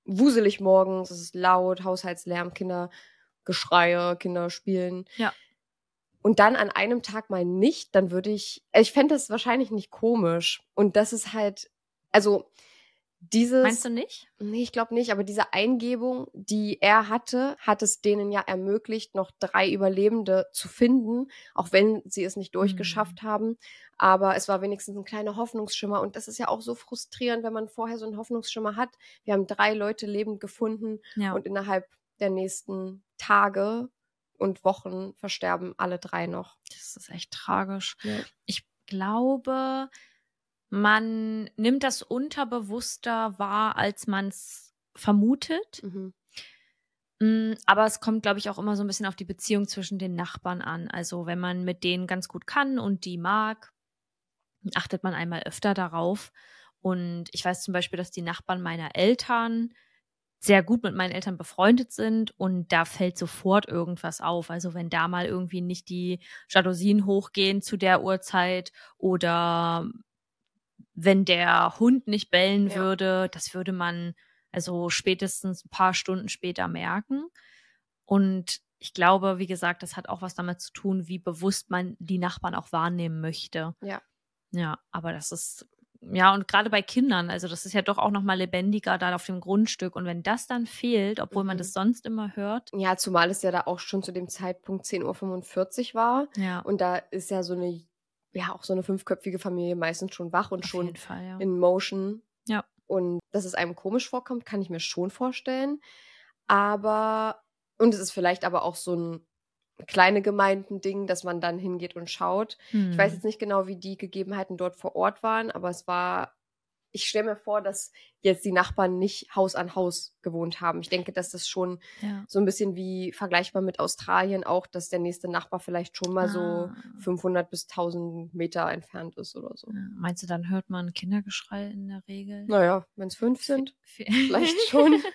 wuselig 0.08 0.60
morgens, 0.60 1.10
es 1.10 1.20
ist 1.20 1.34
laut, 1.34 1.84
Haushaltslärm, 1.84 2.54
Kindergeschreie, 2.54 4.16
Kinder 4.16 4.50
spielen. 4.50 5.04
Ja. 5.16 5.32
Und 6.22 6.40
dann 6.40 6.56
an 6.56 6.70
einem 6.70 7.02
Tag 7.02 7.30
mal 7.30 7.44
nicht, 7.44 7.94
dann 7.94 8.10
würde 8.10 8.30
ich, 8.30 8.64
also 8.72 8.82
ich 8.82 8.92
fände 8.92 9.14
das 9.14 9.30
wahrscheinlich 9.30 9.70
nicht 9.70 9.90
komisch. 9.90 10.62
Und 10.74 10.96
das 10.96 11.12
ist 11.12 11.32
halt, 11.32 11.70
also 12.10 12.50
dieses. 13.20 13.62
Meinst 13.62 13.84
du 13.84 13.90
nicht? 13.90 14.28
Nee, 14.38 14.62
ich 14.62 14.72
glaube 14.72 14.94
nicht, 14.94 15.10
aber 15.10 15.24
diese 15.24 15.52
Eingebung, 15.52 16.28
die 16.34 16.78
er 16.80 17.08
hatte, 17.08 17.56
hat 17.58 17.82
es 17.82 18.00
denen 18.00 18.30
ja 18.30 18.40
ermöglicht, 18.40 19.14
noch 19.14 19.30
drei 19.40 19.70
Überlebende 19.70 20.46
zu 20.52 20.68
finden, 20.68 21.30
auch 21.54 21.72
wenn 21.72 22.02
sie 22.04 22.24
es 22.24 22.36
nicht 22.36 22.54
durchgeschafft 22.54 23.22
haben. 23.22 23.58
Aber 23.96 24.36
es 24.36 24.46
war 24.48 24.60
wenigstens 24.62 24.96
ein 24.96 25.04
kleiner 25.04 25.36
Hoffnungsschimmer 25.36 26.00
und 26.00 26.14
das 26.14 26.28
ist 26.28 26.38
ja 26.38 26.48
auch 26.48 26.60
so 26.62 26.74
frustrierend, 26.76 27.42
wenn 27.42 27.52
man 27.52 27.68
vorher 27.68 27.98
so 27.98 28.06
einen 28.06 28.16
Hoffnungsschimmer 28.16 28.76
hat. 28.76 28.90
Wir 29.24 29.34
haben 29.34 29.46
drei 29.46 29.74
Leute 29.74 30.06
lebend 30.06 30.38
gefunden 30.40 31.00
Ja. 31.16 31.32
und 31.34 31.46
innerhalb 31.46 31.86
der 32.20 32.30
nächsten 32.30 33.02
Tage 33.16 33.88
und 34.38 34.64
Wochen 34.64 35.14
versterben 35.16 35.74
alle 35.78 35.98
drei 35.98 36.28
noch. 36.28 36.56
Das 36.70 36.96
ist 36.96 37.10
echt 37.10 37.32
tragisch. 37.32 37.96
Ja. 38.02 38.20
Ich 38.46 38.64
glaube, 38.86 39.88
man 40.70 41.50
nimmt 41.56 41.82
das 41.82 42.02
unterbewusster 42.02 43.38
wahr, 43.38 43.76
als 43.76 44.06
man 44.06 44.28
es 44.28 44.74
vermutet. 44.94 45.82
Mhm. 45.82 46.12
Mm, 47.20 47.54
Aber 47.66 47.84
es 47.86 48.00
kommt, 48.00 48.22
glaube 48.22 48.38
ich, 48.38 48.48
auch 48.50 48.58
immer 48.58 48.76
so 48.76 48.84
ein 48.84 48.86
bisschen 48.86 49.06
auf 49.06 49.16
die 49.16 49.24
Beziehung 49.24 49.66
zwischen 49.66 49.98
den 49.98 50.14
Nachbarn 50.14 50.62
an. 50.62 50.88
Also 50.88 51.26
wenn 51.26 51.38
man 51.40 51.64
mit 51.64 51.82
denen 51.84 52.06
ganz 52.06 52.28
gut 52.28 52.46
kann 52.46 52.78
und 52.78 53.04
die 53.04 53.18
mag, 53.18 53.72
achtet 54.74 55.02
man 55.02 55.14
einmal 55.14 55.42
öfter 55.44 55.74
darauf. 55.74 56.32
Und 56.80 57.26
ich 57.32 57.44
weiß 57.44 57.62
zum 57.62 57.72
Beispiel, 57.74 57.96
dass 57.96 58.10
die 58.10 58.22
Nachbarn 58.22 58.62
meiner 58.62 58.94
Eltern 58.94 59.74
sehr 60.40 60.62
gut 60.62 60.84
mit 60.84 60.94
meinen 60.94 61.12
Eltern 61.12 61.36
befreundet 61.38 61.92
sind 61.92 62.32
und 62.38 62.72
da 62.72 62.84
fällt 62.84 63.18
sofort 63.18 63.68
irgendwas 63.68 64.20
auf. 64.20 64.50
Also 64.50 64.74
wenn 64.74 64.90
da 64.90 65.08
mal 65.08 65.26
irgendwie 65.26 65.60
nicht 65.62 65.88
die 65.88 66.20
Jalousien 66.48 67.06
hochgehen 67.06 67.62
zu 67.62 67.76
der 67.76 68.02
Uhrzeit 68.04 68.72
oder 68.98 69.90
wenn 71.00 71.24
der 71.24 71.78
Hund 71.78 72.06
nicht 72.08 72.30
bellen 72.30 72.68
Ja. 72.68 72.74
würde, 72.76 73.28
das 73.30 73.54
würde 73.54 73.72
man 73.72 74.14
also 74.50 74.88
spätestens 74.90 75.64
ein 75.64 75.70
paar 75.70 75.94
Stunden 75.94 76.28
später 76.28 76.66
merken. 76.68 77.24
Und 78.04 78.60
ich 78.78 78.94
glaube, 78.94 79.38
wie 79.38 79.46
gesagt, 79.46 79.82
das 79.82 79.96
hat 79.96 80.08
auch 80.08 80.22
was 80.22 80.34
damit 80.34 80.60
zu 80.60 80.72
tun, 80.72 81.08
wie 81.08 81.18
bewusst 81.18 81.70
man 81.70 81.96
die 81.98 82.18
Nachbarn 82.18 82.54
auch 82.54 82.72
wahrnehmen 82.72 83.20
möchte. 83.20 83.74
Ja. 83.82 84.00
Ja, 84.50 84.78
aber 84.90 85.12
das 85.12 85.30
ist 85.32 85.66
ja 86.00 86.32
und 86.32 86.46
gerade 86.48 86.70
bei 86.70 86.80
Kindern, 86.80 87.28
also 87.28 87.48
das 87.48 87.66
ist 87.66 87.72
ja 87.72 87.82
doch 87.82 87.98
auch 87.98 88.12
noch 88.12 88.22
mal 88.22 88.38
lebendiger 88.38 88.98
da 88.98 89.14
auf 89.14 89.26
dem 89.26 89.40
Grundstück 89.40 89.96
und 89.96 90.04
wenn 90.04 90.22
das 90.22 90.46
dann 90.46 90.66
fehlt, 90.66 91.18
obwohl 91.20 91.42
man 91.44 91.56
Mhm. 91.56 91.58
das 91.58 91.72
sonst 91.72 92.06
immer 92.06 92.34
hört. 92.36 92.70
Ja, 92.72 92.96
zumal 92.96 93.30
es 93.30 93.42
ja 93.42 93.50
da 93.50 93.62
auch 93.62 93.80
schon 93.80 94.02
zu 94.04 94.12
dem 94.12 94.28
Zeitpunkt 94.28 94.86
10.45 94.86 95.88
Uhr 95.94 96.00
war. 96.00 96.28
Ja. 96.36 96.60
Und 96.60 96.80
da 96.80 96.96
ist 96.96 97.30
ja 97.30 97.42
so 97.42 97.54
eine, 97.54 97.84
ja, 98.32 98.52
auch 98.52 98.64
so 98.64 98.72
eine 98.72 98.82
fünfköpfige 98.82 99.38
Familie 99.38 99.76
meistens 99.76 100.14
schon 100.14 100.32
wach 100.32 100.50
und 100.50 100.64
auf 100.64 100.70
schon 100.70 100.94
Fall, 100.96 101.24
ja. 101.24 101.38
in 101.38 101.58
Motion. 101.58 102.22
Ja. 102.46 102.64
Und 102.86 103.20
dass 103.32 103.44
es 103.44 103.54
einem 103.54 103.74
komisch 103.74 104.08
vorkommt, 104.08 104.44
kann 104.46 104.62
ich 104.62 104.70
mir 104.70 104.80
schon 104.80 105.10
vorstellen. 105.10 105.80
Aber, 106.46 107.42
und 107.78 107.92
es 107.94 108.00
ist 108.00 108.12
vielleicht 108.12 108.44
aber 108.44 108.62
auch 108.62 108.76
so 108.76 108.94
ein 108.94 109.26
kleine 109.86 110.22
Gemeinden-Ding, 110.22 111.06
dass 111.06 111.22
man 111.24 111.40
dann 111.40 111.58
hingeht 111.58 111.94
und 111.94 112.10
schaut. 112.10 112.56
Ich 112.72 112.98
weiß 112.98 113.12
Hm. 113.12 113.16
jetzt 113.16 113.24
nicht 113.24 113.38
genau, 113.38 113.66
wie 113.66 113.76
die 113.76 113.96
Gegebenheiten 113.96 114.56
dort 114.56 114.76
vor 114.76 114.96
Ort 114.96 115.22
waren, 115.22 115.50
aber 115.50 115.70
es 115.70 115.86
war, 115.86 116.34
ich 116.92 117.04
stelle 117.04 117.26
mir 117.30 117.36
vor, 117.36 117.60
dass 117.62 117.92
jetzt 118.20 118.44
die 118.44 118.52
Nachbarn 118.52 118.98
nicht 118.98 119.34
Haus 119.36 119.54
an 119.54 119.74
Haus 119.74 120.14
gewohnt 120.22 120.60
haben. 120.60 120.80
Ich 120.80 120.88
denke, 120.88 121.12
dass 121.12 121.30
das 121.30 121.46
schon 121.46 121.78
ja. 122.00 122.24
so 122.26 122.38
ein 122.38 122.44
bisschen 122.44 122.74
wie 122.74 123.12
vergleichbar 123.12 123.62
mit 123.62 123.78
Australien 123.78 124.42
auch, 124.44 124.66
dass 124.66 124.88
der 124.88 124.98
nächste 124.98 125.28
Nachbar 125.30 125.60
vielleicht 125.60 125.96
schon 125.96 126.12
mal 126.12 126.28
so 126.28 126.38
Ah. 126.40 126.74
500 126.98 127.48
bis 127.50 127.68
1000 127.68 128.34
Meter 128.34 128.68
entfernt 128.70 129.16
ist 129.16 129.36
oder 129.36 129.52
so. 129.54 129.70
Ja. 129.70 129.78
Meinst 129.96 130.22
du, 130.22 130.26
dann 130.26 130.48
hört 130.50 130.68
man 130.70 130.92
Kindergeschrei 130.92 131.66
in 131.68 131.88
der 131.88 132.02
Regel? 132.08 132.44
Naja, 132.46 132.84
wenn 132.96 133.08
es 133.08 133.14
fünf 133.16 133.44
sind. 133.44 133.74
Vi- 133.96 134.10
vielleicht 134.26 134.58
schon. 134.68 135.00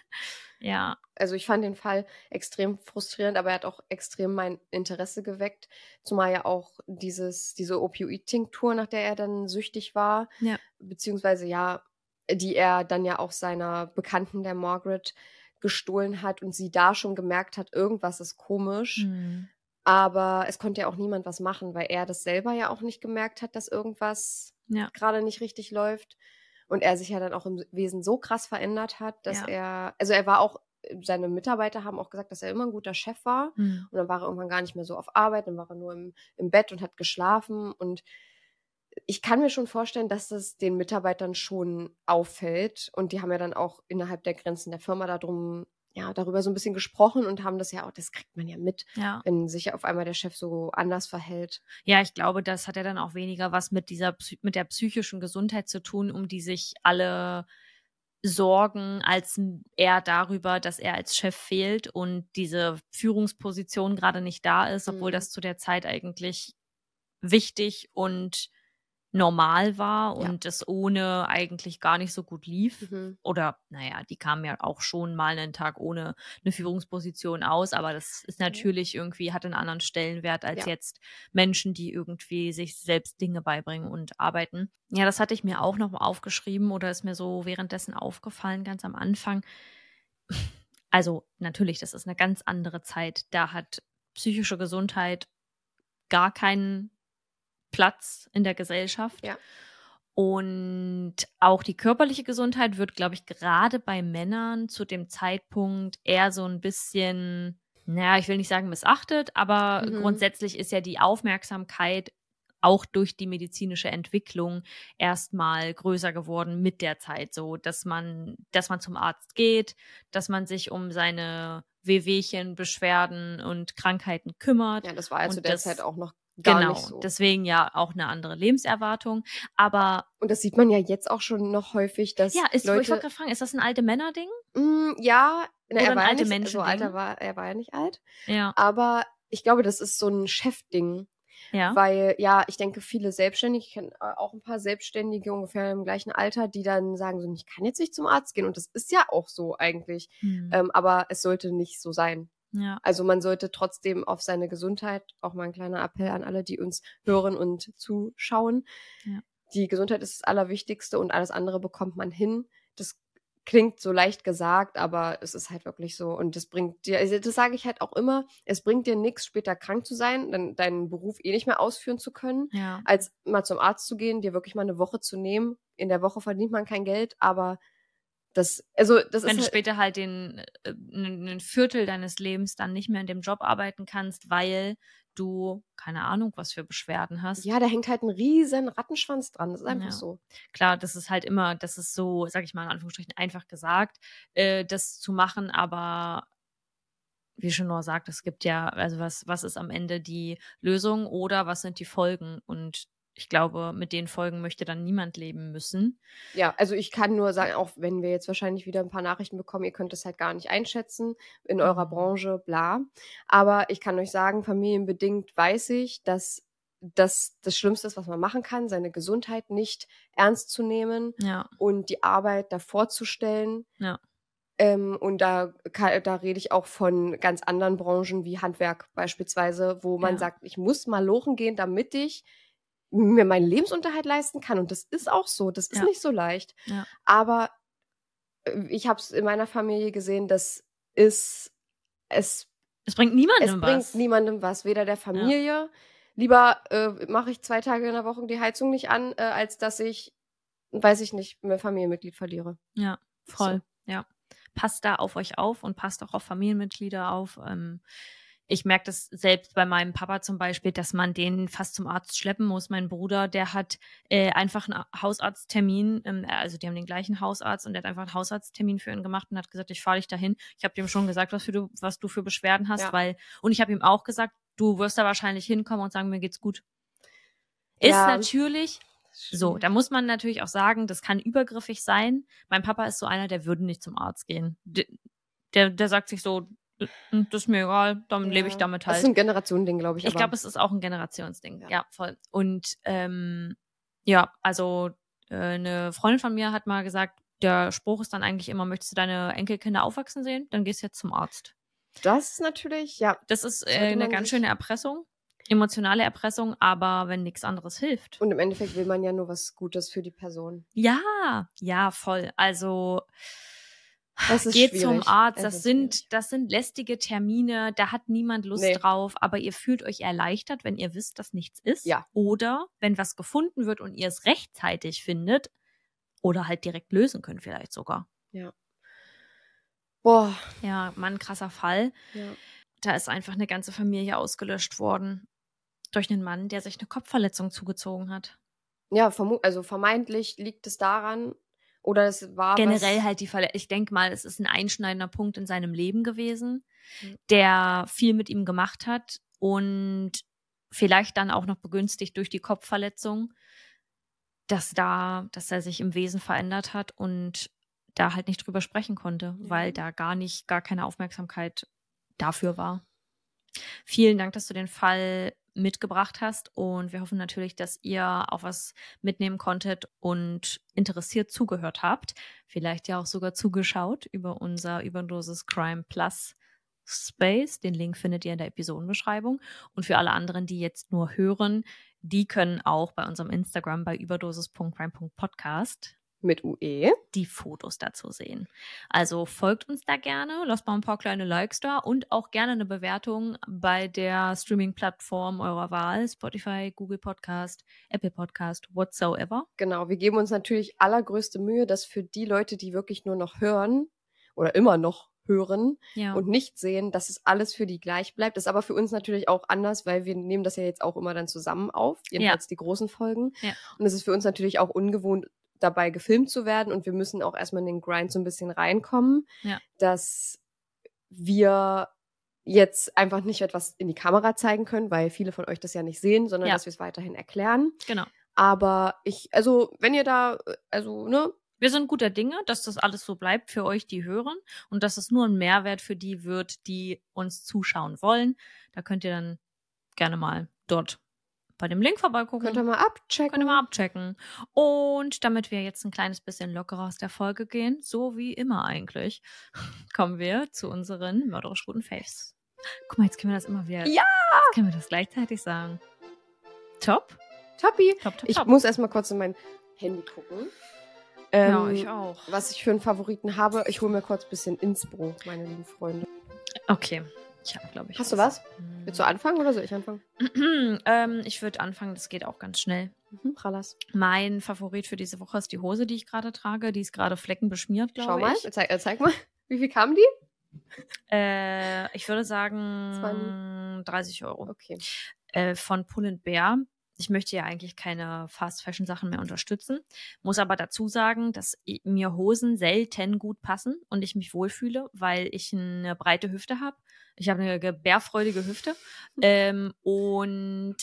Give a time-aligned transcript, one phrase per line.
[0.63, 5.21] ja, Also ich fand den Fall extrem frustrierend, aber er hat auch extrem mein Interesse
[5.23, 5.69] geweckt.
[6.04, 10.60] Zumal ja auch dieses, diese Opioid-Tinktur, nach der er dann süchtig war, Ja.
[10.80, 11.84] beziehungsweise ja,
[12.32, 15.13] die er dann ja auch seiner Bekannten, der Margaret,
[15.62, 19.10] gestohlen hat und sie da schon gemerkt hat, irgendwas ist komisch.
[19.10, 19.47] Hm.
[19.86, 23.02] Aber es konnte ja auch niemand was machen, weil er das selber ja auch nicht
[23.02, 24.91] gemerkt hat, dass irgendwas Ja.
[24.93, 26.17] gerade nicht richtig läuft.
[26.73, 29.47] Und er sich ja dann auch im Wesen so krass verändert hat, dass Ja.
[29.47, 30.59] er, also er war auch,
[31.03, 33.51] seine Mitarbeiter haben auch gesagt, dass er immer ein guter Chef war.
[33.57, 33.88] Hm.
[33.91, 35.93] Und dann war er irgendwann gar nicht mehr so auf Arbeit, dann war er nur
[35.93, 37.71] im, im Bett und hat geschlafen.
[37.73, 38.03] Und
[39.05, 42.89] ich kann mir schon vorstellen, dass das den Mitarbeitern schon auffällt.
[42.95, 46.49] Und die haben ja dann auch innerhalb der Grenzen der Firma darum, ja, darüber so
[46.49, 49.23] ein bisschen gesprochen und haben das ja auch, das kriegt man ja mit, Ja.
[49.23, 51.62] wenn sich auf einmal der Chef so anders verhält.
[51.86, 55.19] Ja, ich glaube, das hat ja dann auch weniger was mit dieser mit der psychischen
[55.19, 57.45] Gesundheit zu tun, um die sich alle
[58.23, 59.39] sorgen, als
[59.77, 65.12] eher darüber, dass er als Chef fehlt und diese Führungsposition gerade nicht da ist, obwohl
[65.12, 65.13] Mhm.
[65.13, 66.56] das zu der Zeit eigentlich
[67.21, 68.49] wichtig und
[69.13, 70.30] normal war Ja.
[70.30, 72.89] und es ohne eigentlich gar nicht so gut lief.
[72.91, 73.17] Mhm.
[73.23, 77.93] Oder, naja, die kamen ja auch schon mal einen Tag ohne eine Führungsposition aus, aber
[77.93, 80.67] das ist natürlich irgendwie, hat einen anderen Stellenwert als Ja.
[80.67, 80.99] jetzt
[81.32, 84.71] Menschen, die irgendwie sich selbst Dinge beibringen und arbeiten.
[84.89, 88.84] Ja, das hatte ich mir auch noch aufgeschrieben oder ist mir so währenddessen aufgefallen, ganz
[88.84, 89.45] am Anfang.
[90.91, 93.26] Also, natürlich, das ist eine ganz andere Zeit.
[93.32, 93.82] Da hat
[94.15, 95.28] psychische Gesundheit
[96.10, 96.91] gar keinen
[97.73, 99.25] Platz in der Gesellschaft.
[99.25, 99.38] Ja.
[100.15, 106.31] Und auch die körperliche Gesundheit wird, glaube ich, gerade bei Männern zu dem Zeitpunkt eher
[106.31, 110.01] so ein bisschen, naja, ich will nicht sagen missachtet, aber Mhm.
[110.01, 112.13] grundsätzlich ist ja die Aufmerksamkeit
[112.62, 114.62] auch durch die medizinische Entwicklung
[114.97, 119.75] erstmal größer geworden mit der Zeit, so dass man, dass man zum Arzt geht,
[120.12, 124.86] dass man sich um seine Wehwehchen, Beschwerden und Krankheiten kümmert.
[124.86, 127.00] Ja, das war ja zu der Zeit auch noch gar genau, so.
[127.00, 129.24] deswegen ja auch eine andere Lebenserwartung.
[129.56, 132.67] Aber Und das sieht man ja jetzt auch schon noch häufig, dass ja, ist, ich
[132.67, 132.89] Leute.
[132.89, 134.30] wollte gerade fragen, ist das ein alte Männerding?
[134.56, 136.62] Mm, ja, na, Oder er ein war ja alte nicht, so Menschen-Ding?
[136.69, 140.28] alter war er war ja nicht alt, Ja, aber ich glaube, das ist so ein
[140.28, 141.08] Chefding,
[141.52, 141.76] ja.
[141.76, 145.84] weil ja, ich denke, viele Selbstständige, ich kenne äh, auch ein paar Selbstständige ungefähr im
[145.84, 148.67] gleichen Alter, die dann sagen so, ich kann jetzt nicht zum Arzt gehen und das
[148.74, 150.50] ist ja auch so eigentlich, Hm.
[150.54, 152.30] ähm, aber es sollte nicht so sein.
[152.53, 152.79] Ja.
[152.83, 156.59] Also man sollte trotzdem auf seine Gesundheit, auch mal ein kleiner Appell an alle, die
[156.59, 158.65] uns hören und zuschauen.
[159.03, 159.19] Ja.
[159.53, 162.47] Die Gesundheit ist das Allerwichtigste und alles andere bekommt man hin.
[162.75, 162.99] Das
[163.45, 166.17] klingt so leicht gesagt, aber es ist halt wirklich so.
[166.17, 169.25] Und das bringt dir, also das sage ich halt auch immer, es bringt dir nichts,
[169.25, 172.81] später krank zu sein, dann deinen Beruf eh nicht mehr ausführen zu können, Ja.
[172.85, 175.57] als mal zum Arzt zu gehen, dir wirklich mal eine Woche zu nehmen.
[175.75, 177.59] In der Woche verdient man kein Geld, aber
[178.34, 182.74] das, also das Wenn du halt, später halt den äh, ein Viertel deines Lebens dann
[182.74, 184.76] nicht mehr in dem Job arbeiten kannst, weil
[185.15, 187.46] du keine Ahnung, was für Beschwerden hast.
[187.46, 189.52] ja, da hängt halt ein riesen Rattenschwanz dran.
[189.52, 189.91] Das ist einfach Ja.
[189.91, 190.19] so.
[190.54, 193.98] Klar, das ist halt immer, das ist so, sag ich mal in Anführungsstrichen, einfach gesagt,
[194.34, 196.26] äh, das zu machen, aber
[197.36, 201.06] wie schon nur sagt, es gibt ja, also was, was ist am Ende die Lösung
[201.08, 202.39] oder was sind die Folgen?
[202.46, 205.99] Und ich glaube, mit den Folgen möchte dann niemand leben müssen.
[206.36, 209.38] Ja, also ich kann nur sagen, auch wenn wir jetzt wahrscheinlich wieder ein paar Nachrichten
[209.38, 211.86] bekommen, ihr könnt es halt gar nicht einschätzen in eurer Mhm.
[211.86, 212.82] Branche, bla.
[213.28, 216.43] Aber ich kann euch sagen, familienbedingt weiß ich, dass
[216.82, 221.49] das das Schlimmste ist, was man machen kann, seine Gesundheit nicht ernst zu nehmen Ja,
[221.58, 223.65] und die Arbeit davor zu stellen.
[223.80, 223.99] Ja.
[224.60, 225.54] Ähm, und da,
[226.04, 230.19] da rede ich auch von ganz anderen Branchen wie Handwerk beispielsweise, wo man Ja.
[230.19, 232.23] sagt, ich muss mal lochen gehen, damit ich
[232.93, 234.60] mir meinen Lebensunterhalt leisten kann.
[234.60, 235.51] Und das ist auch so.
[235.51, 235.86] Das ist Ja.
[235.86, 236.56] nicht so leicht.
[236.65, 236.86] Ja.
[237.06, 237.49] Aber
[238.45, 240.63] äh, ich habe es in meiner Familie gesehen, das
[240.95, 241.51] ist
[242.10, 242.47] es
[242.86, 243.93] es bringt niemandem es bringt was.
[243.95, 245.69] niemandem was, weder der Familie.
[246.15, 249.58] Lieber äh, mache ich zwei Tage in der Woche die Heizung nicht an, äh, als
[249.58, 250.13] dass ich,
[250.71, 252.58] weiß ich nicht, mein Familienmitglied verliere.
[252.75, 253.63] Ja, voll.
[253.86, 254.06] Ja.
[254.53, 257.39] Passt da auf euch auf und passt auch auf Familienmitglieder auf.
[257.47, 257.82] Ähm,
[258.47, 262.17] ich merke das selbst bei meinem Papa zum Beispiel, dass man den fast zum Arzt
[262.17, 262.69] schleppen muss.
[262.69, 263.79] Mein Bruder, der hat
[264.10, 268.03] äh, einfach einen Hausarzttermin, ähm, also die haben den gleichen Hausarzt und der hat einfach
[268.03, 270.36] einen Hausarzttermin für ihn gemacht und hat gesagt, ich fahre dich dahin.
[270.58, 272.93] Ich habe dem schon gesagt, was, für du, was du für Beschwerden hast, Ja.
[272.93, 276.19] weil, und ich habe ihm auch gesagt, du wirst da wahrscheinlich hinkommen und sagen, mir
[276.19, 276.63] geht's gut.
[277.79, 278.08] Ist Ja.
[278.08, 278.79] natürlich
[279.12, 282.25] so, da muss man natürlich auch sagen, das kann übergriffig sein.
[282.49, 284.58] Mein Papa ist so einer, der würde nicht zum Arzt gehen.
[284.63, 284.86] Der,
[285.53, 286.45] der, der sagt sich so, "Äh,
[286.79, 286.89] das
[287.43, 288.59] ist mir egal, dann lebe ich Ja.
[288.59, 288.97] damit Das halt.
[288.99, 290.05] ist ein Generationending, glaube ich.
[290.05, 291.62] Ich glaube, es ist auch ein Generationsding.
[291.62, 291.69] Ja.
[291.69, 292.17] Ja, voll.
[292.31, 293.55] Und ähm,
[294.03, 294.89] ja, also
[295.29, 298.91] äh, eine Freundin von mir hat mal gesagt, der Spruch ist dann eigentlich immer, möchtest
[298.93, 300.47] du deine Enkelkinder aufwachsen sehen?
[300.51, 301.55] Dann gehst du jetzt zum Arzt.
[302.01, 303.17] das ist natürlich, ja.
[303.27, 305.05] Das ist äh, eine ganz schöne Erpressung,
[305.49, 308.19] emotionale Erpressung, aber wenn nichts anderes hilft.
[308.21, 310.65] Und im Endeffekt will man ja nur was Gutes für die Person.
[310.73, 312.31] Ja, ja, voll.
[312.38, 313.17] Also Das
[314.15, 314.82] Geht schwierig.
[314.82, 315.43] zum Arzt.
[315.43, 316.10] Das ist sind, schwierig.
[316.10, 317.73] das sind lästige Termine.
[317.73, 318.73] Da hat niemand Lust Nee.
[318.73, 319.15] drauf.
[319.17, 321.86] Aber ihr fühlt euch erleichtert, wenn ihr wisst, dass nichts ist.
[321.86, 322.06] Ja.
[322.13, 325.49] Oder wenn was gefunden wird und ihr es rechtzeitig findet.
[326.21, 328.08] Oder halt direkt lösen könnt, vielleicht sogar.
[330.04, 330.36] Boah.
[330.62, 331.93] Ja, Mann, krasser Fall.
[332.13, 332.28] Ja.
[332.82, 335.28] Da ist einfach eine ganze Familie ausgelöscht worden.
[335.91, 338.38] Durch einen Mann, der sich eine Kopfverletzung zugezogen hat.
[338.91, 339.12] Ja,
[339.43, 341.34] also vermeintlich liegt es daran,
[341.84, 343.56] oder es war Generell halt die Verletzung.
[343.56, 346.63] Ich denke mal, es ist ein einschneidender Punkt in seinem Leben gewesen,
[347.02, 347.17] Mhm.
[347.30, 350.12] der viel mit ihm gemacht hat und
[350.72, 353.34] vielleicht dann auch noch begünstigt durch die Kopfverletzung,
[354.48, 357.50] dass da, dass er sich im Wesen verändert hat und
[357.96, 361.67] da halt nicht drüber sprechen konnte, weil da gar nicht, gar keine Aufmerksamkeit
[362.17, 362.86] dafür war.
[363.86, 368.43] Vielen Dank, dass du den Fall mitgebracht hast und wir hoffen natürlich, dass ihr auch
[368.43, 372.13] was mitnehmen konntet und interessiert zugehört habt.
[372.47, 376.35] Vielleicht ja auch sogar zugeschaut über unser Überdosis Crime Plus
[376.85, 377.59] Space.
[377.59, 379.39] Den Link findet ihr in der Episodenbeschreibung.
[379.73, 381.63] Und für alle anderen, die jetzt nur hören,
[382.01, 386.43] die können auch bei unserem Instagram bei überdosis.crime.podcast mit.
[386.43, 386.91] UE.
[387.15, 388.47] die Fotos dazu sehen.
[388.89, 392.53] Also folgt uns da gerne, lasst mal ein paar kleine Likes da und auch gerne
[392.53, 399.45] eine Bewertung bei der Streaming-Plattform eurer Wahl, Spotify, Google Podcast, Apple Podcast, whatsoever.
[399.57, 403.39] Genau, wir geben uns natürlich allergrößte Mühe, dass für die Leute, die wirklich nur noch
[403.41, 403.88] hören
[404.36, 406.13] oder immer noch hören Ja.
[406.15, 408.36] und nicht sehen, dass es alles für die gleich bleibt.
[408.36, 410.97] Das ist aber für uns natürlich auch anders, weil wir nehmen das ja jetzt auch
[410.97, 413.31] immer dann zusammen auf, jedenfalls die großen Folgen.
[413.41, 413.53] Ja.
[413.77, 415.27] Und es ist für uns natürlich auch ungewohnt,
[415.63, 418.52] dabei gefilmt zu werden und wir müssen auch erstmal in den Grind so ein bisschen
[418.52, 419.60] reinkommen, Ja.
[419.80, 420.39] dass
[421.10, 421.89] wir
[422.45, 425.84] jetzt einfach nicht etwas in die Kamera zeigen können, weil viele von euch das ja
[425.84, 426.56] nicht sehen, sondern Ja.
[426.56, 427.71] dass wir es weiterhin erklären.
[427.88, 428.04] Genau.
[428.36, 430.38] Aber ich, also, wenn ihr da,
[430.71, 434.36] also, ne, Wir sind guter Dinge, dass das alles so bleibt für euch, die hören
[434.69, 438.36] und dass es nur ein Mehrwert für die wird, die uns zuschauen wollen.
[438.73, 439.39] Da könnt ihr dann
[439.95, 440.99] gerne mal dort
[441.63, 442.41] bei dem Link vorbeigucken.
[442.45, 443.32] könnt ihr mal abchecken.
[443.32, 444.17] Könnt ihr mal abchecken.
[444.52, 448.65] Und damit wir jetzt ein kleines bisschen lockerer aus der Folge gehen, so wie immer
[448.65, 449.21] eigentlich,
[449.95, 452.36] kommen wir zu unseren mörderisch guten Faves.
[452.89, 453.86] Guck mal, jetzt können wir das immer wieder.
[453.88, 454.04] Ja!
[454.04, 455.80] Jetzt können wir das gleichzeitig sagen.
[456.82, 457.17] Top,
[457.62, 457.95] Toppi.
[458.04, 458.47] top, top, Ich top.
[458.47, 459.34] muss erstmal kurz in mein
[459.78, 460.49] Handy gucken.
[461.32, 462.17] ja, Ähm, ich auch.
[462.28, 463.63] Was ich für einen Favoriten habe.
[463.67, 466.06] Ich hole mir kurz ein bisschen Insbro, meine lieben Freunde.
[466.67, 467.04] Okay.
[467.43, 467.99] Ich habe, glaube ich.
[467.99, 468.41] Hast du was?
[468.58, 468.86] Hm.
[468.86, 470.01] Willst du anfangen oder soll ich anfangen?
[470.86, 472.91] ähm, ich würde anfangen, das geht auch ganz schnell.
[473.12, 473.77] Mhm, Pralas.
[473.93, 476.71] Mein Favorit für diese Woche ist die Hose, die ich gerade trage.
[476.71, 478.51] Die ist gerade fleckenbeschmiert, glaube Schau mal, ich.
[478.51, 479.12] zeig, äh, zeig mal.
[479.49, 480.62] Wie viel kamen die?
[481.12, 484.49] Äh, ich würde sagen Zwei- 30 Euro.
[484.49, 484.77] Okay.
[485.29, 486.58] äh, von Pull Bear.
[486.97, 489.79] Ich möchte ja eigentlich keine Fast Fashion Sachen mehr unterstützen,
[490.21, 495.27] muss aber dazu sagen, dass mir Hosen selten gut passen und ich mich wohlfühle, weil
[495.32, 496.77] ich eine breite Hüfte habe.
[497.15, 498.76] Ich habe eine gebärfreudige Hüfte
[499.21, 500.76] ähm, und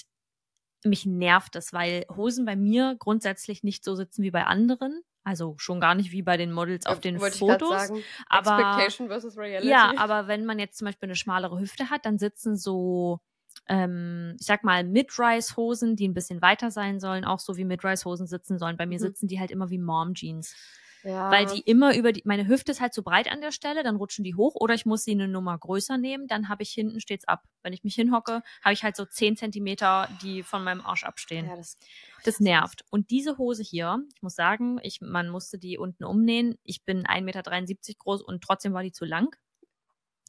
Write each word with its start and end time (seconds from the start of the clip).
mich 0.85 1.05
nervt 1.07 1.57
es, 1.57 1.73
weil 1.73 2.07
Hosen 2.16 2.45
bei 2.47 2.57
mir 2.57 2.97
grundsätzlich 2.99 3.62
nicht 3.62 3.85
so 3.85 3.95
sitzen 3.95 4.23
wie 4.23 4.31
bei 4.31 4.45
anderen. 4.45 5.03
Also 5.25 5.55
schon 5.59 5.81
gar 5.81 5.95
nicht 5.95 6.12
wie 6.12 6.23
bei 6.23 6.38
den 6.38 6.51
Models 6.53 6.87
auf 6.87 6.99
Äh, 6.99 7.01
den 7.03 7.21
wollte 7.21 7.37
Fotos. 7.38 7.69
sagen. 7.88 8.03
aber 8.29 8.59
Expectation 8.59 9.09
versus 9.09 9.37
Reality. 9.37 9.69
ja, 9.69 9.93
aber 9.99 10.27
wenn 10.29 10.47
man 10.47 10.59
jetzt 10.59 10.79
zum 10.79 10.87
Beispiel 10.87 11.09
eine 11.09 11.16
schmalere 11.16 11.61
Hüfte 11.61 11.90
hat, 11.90 12.07
dann 12.07 12.16
sitzen 12.19 12.57
so, 12.57 13.21
ähm, 13.69 14.37
ich 14.40 14.47
sag 14.47 14.64
mal, 14.64 14.83
Mid-Rise-Hosen, 14.85 15.97
die 15.97 16.09
ein 16.09 16.14
bisschen 16.14 16.40
weiter 16.40 16.71
sein 16.71 17.01
sollen, 17.01 17.27
auch 17.27 17.38
so 17.40 17.59
wie 17.59 17.66
Mid-Rise-Hosen 17.66 18.27
sitzen 18.27 18.59
sollen. 18.59 18.79
Bei 18.79 18.87
mir 18.87 18.97
Mhm. 18.99 19.03
sitzen 19.03 19.29
die 19.29 19.38
halt 19.38 19.51
immer 19.51 19.69
wie 19.69 19.79
Mom-Jeans. 19.79 20.55
Ja. 21.03 21.31
Weil 21.31 21.47
die 21.47 21.61
immer 21.61 21.95
über 21.97 22.13
die, 22.13 22.23
meine 22.25 22.47
Hüfte 22.47 22.73
ist 22.73 22.81
halt 22.81 22.93
zu 22.95 23.03
breit 23.03 23.31
an 23.31 23.41
der 23.41 23.53
Stelle, 23.53 23.83
dann 23.83 23.97
rutschen 23.97 24.25
die 24.25 24.35
hoch 24.35 24.55
oder 24.55 24.75
ich 24.75 24.87
muss 24.87 25.05
sie 25.05 25.13
eine 25.13 25.29
Nummer 25.29 25.57
größer 25.59 25.97
nehmen, 25.99 26.27
dann 26.27 26.49
habe 26.49 26.63
ich 26.63 26.71
hinten 26.73 27.01
steht's 27.01 27.27
ab. 27.29 27.43
Wenn 27.63 27.73
ich 27.73 27.85
mich 27.85 27.95
hinhocke, 27.95 28.43
habe 28.63 28.73
ich 28.75 28.83
halt 28.85 28.97
so 28.97 29.05
10 29.05 29.37
Zentimeter, 29.37 30.09
die 30.23 30.43
von 30.43 30.63
meinem 30.65 30.81
Arsch 30.83 31.05
abstehen. 31.05 31.47
ja, 31.47 31.57
das, 31.57 31.77
Das 32.25 32.41
nervt. 32.41 32.85
Und 32.91 33.11
diese 33.11 33.39
Hose 33.39 33.63
hier, 33.63 34.03
ich 34.15 34.23
muss 34.23 34.35
sagen, 34.35 34.79
ich, 34.83 35.01
man 35.01 35.29
musste 35.31 35.59
die 35.59 35.79
unten 35.79 36.05
umnähen. 36.05 36.59
Ich 36.65 36.85
bin 36.85 37.07
1,73 37.07 37.23
Meter 37.25 37.99
groß 37.99 38.23
und 38.23 38.43
trotzdem 38.45 38.73
war 38.75 38.83
die 38.83 38.93
zu 38.93 39.05
lang. 39.05 39.35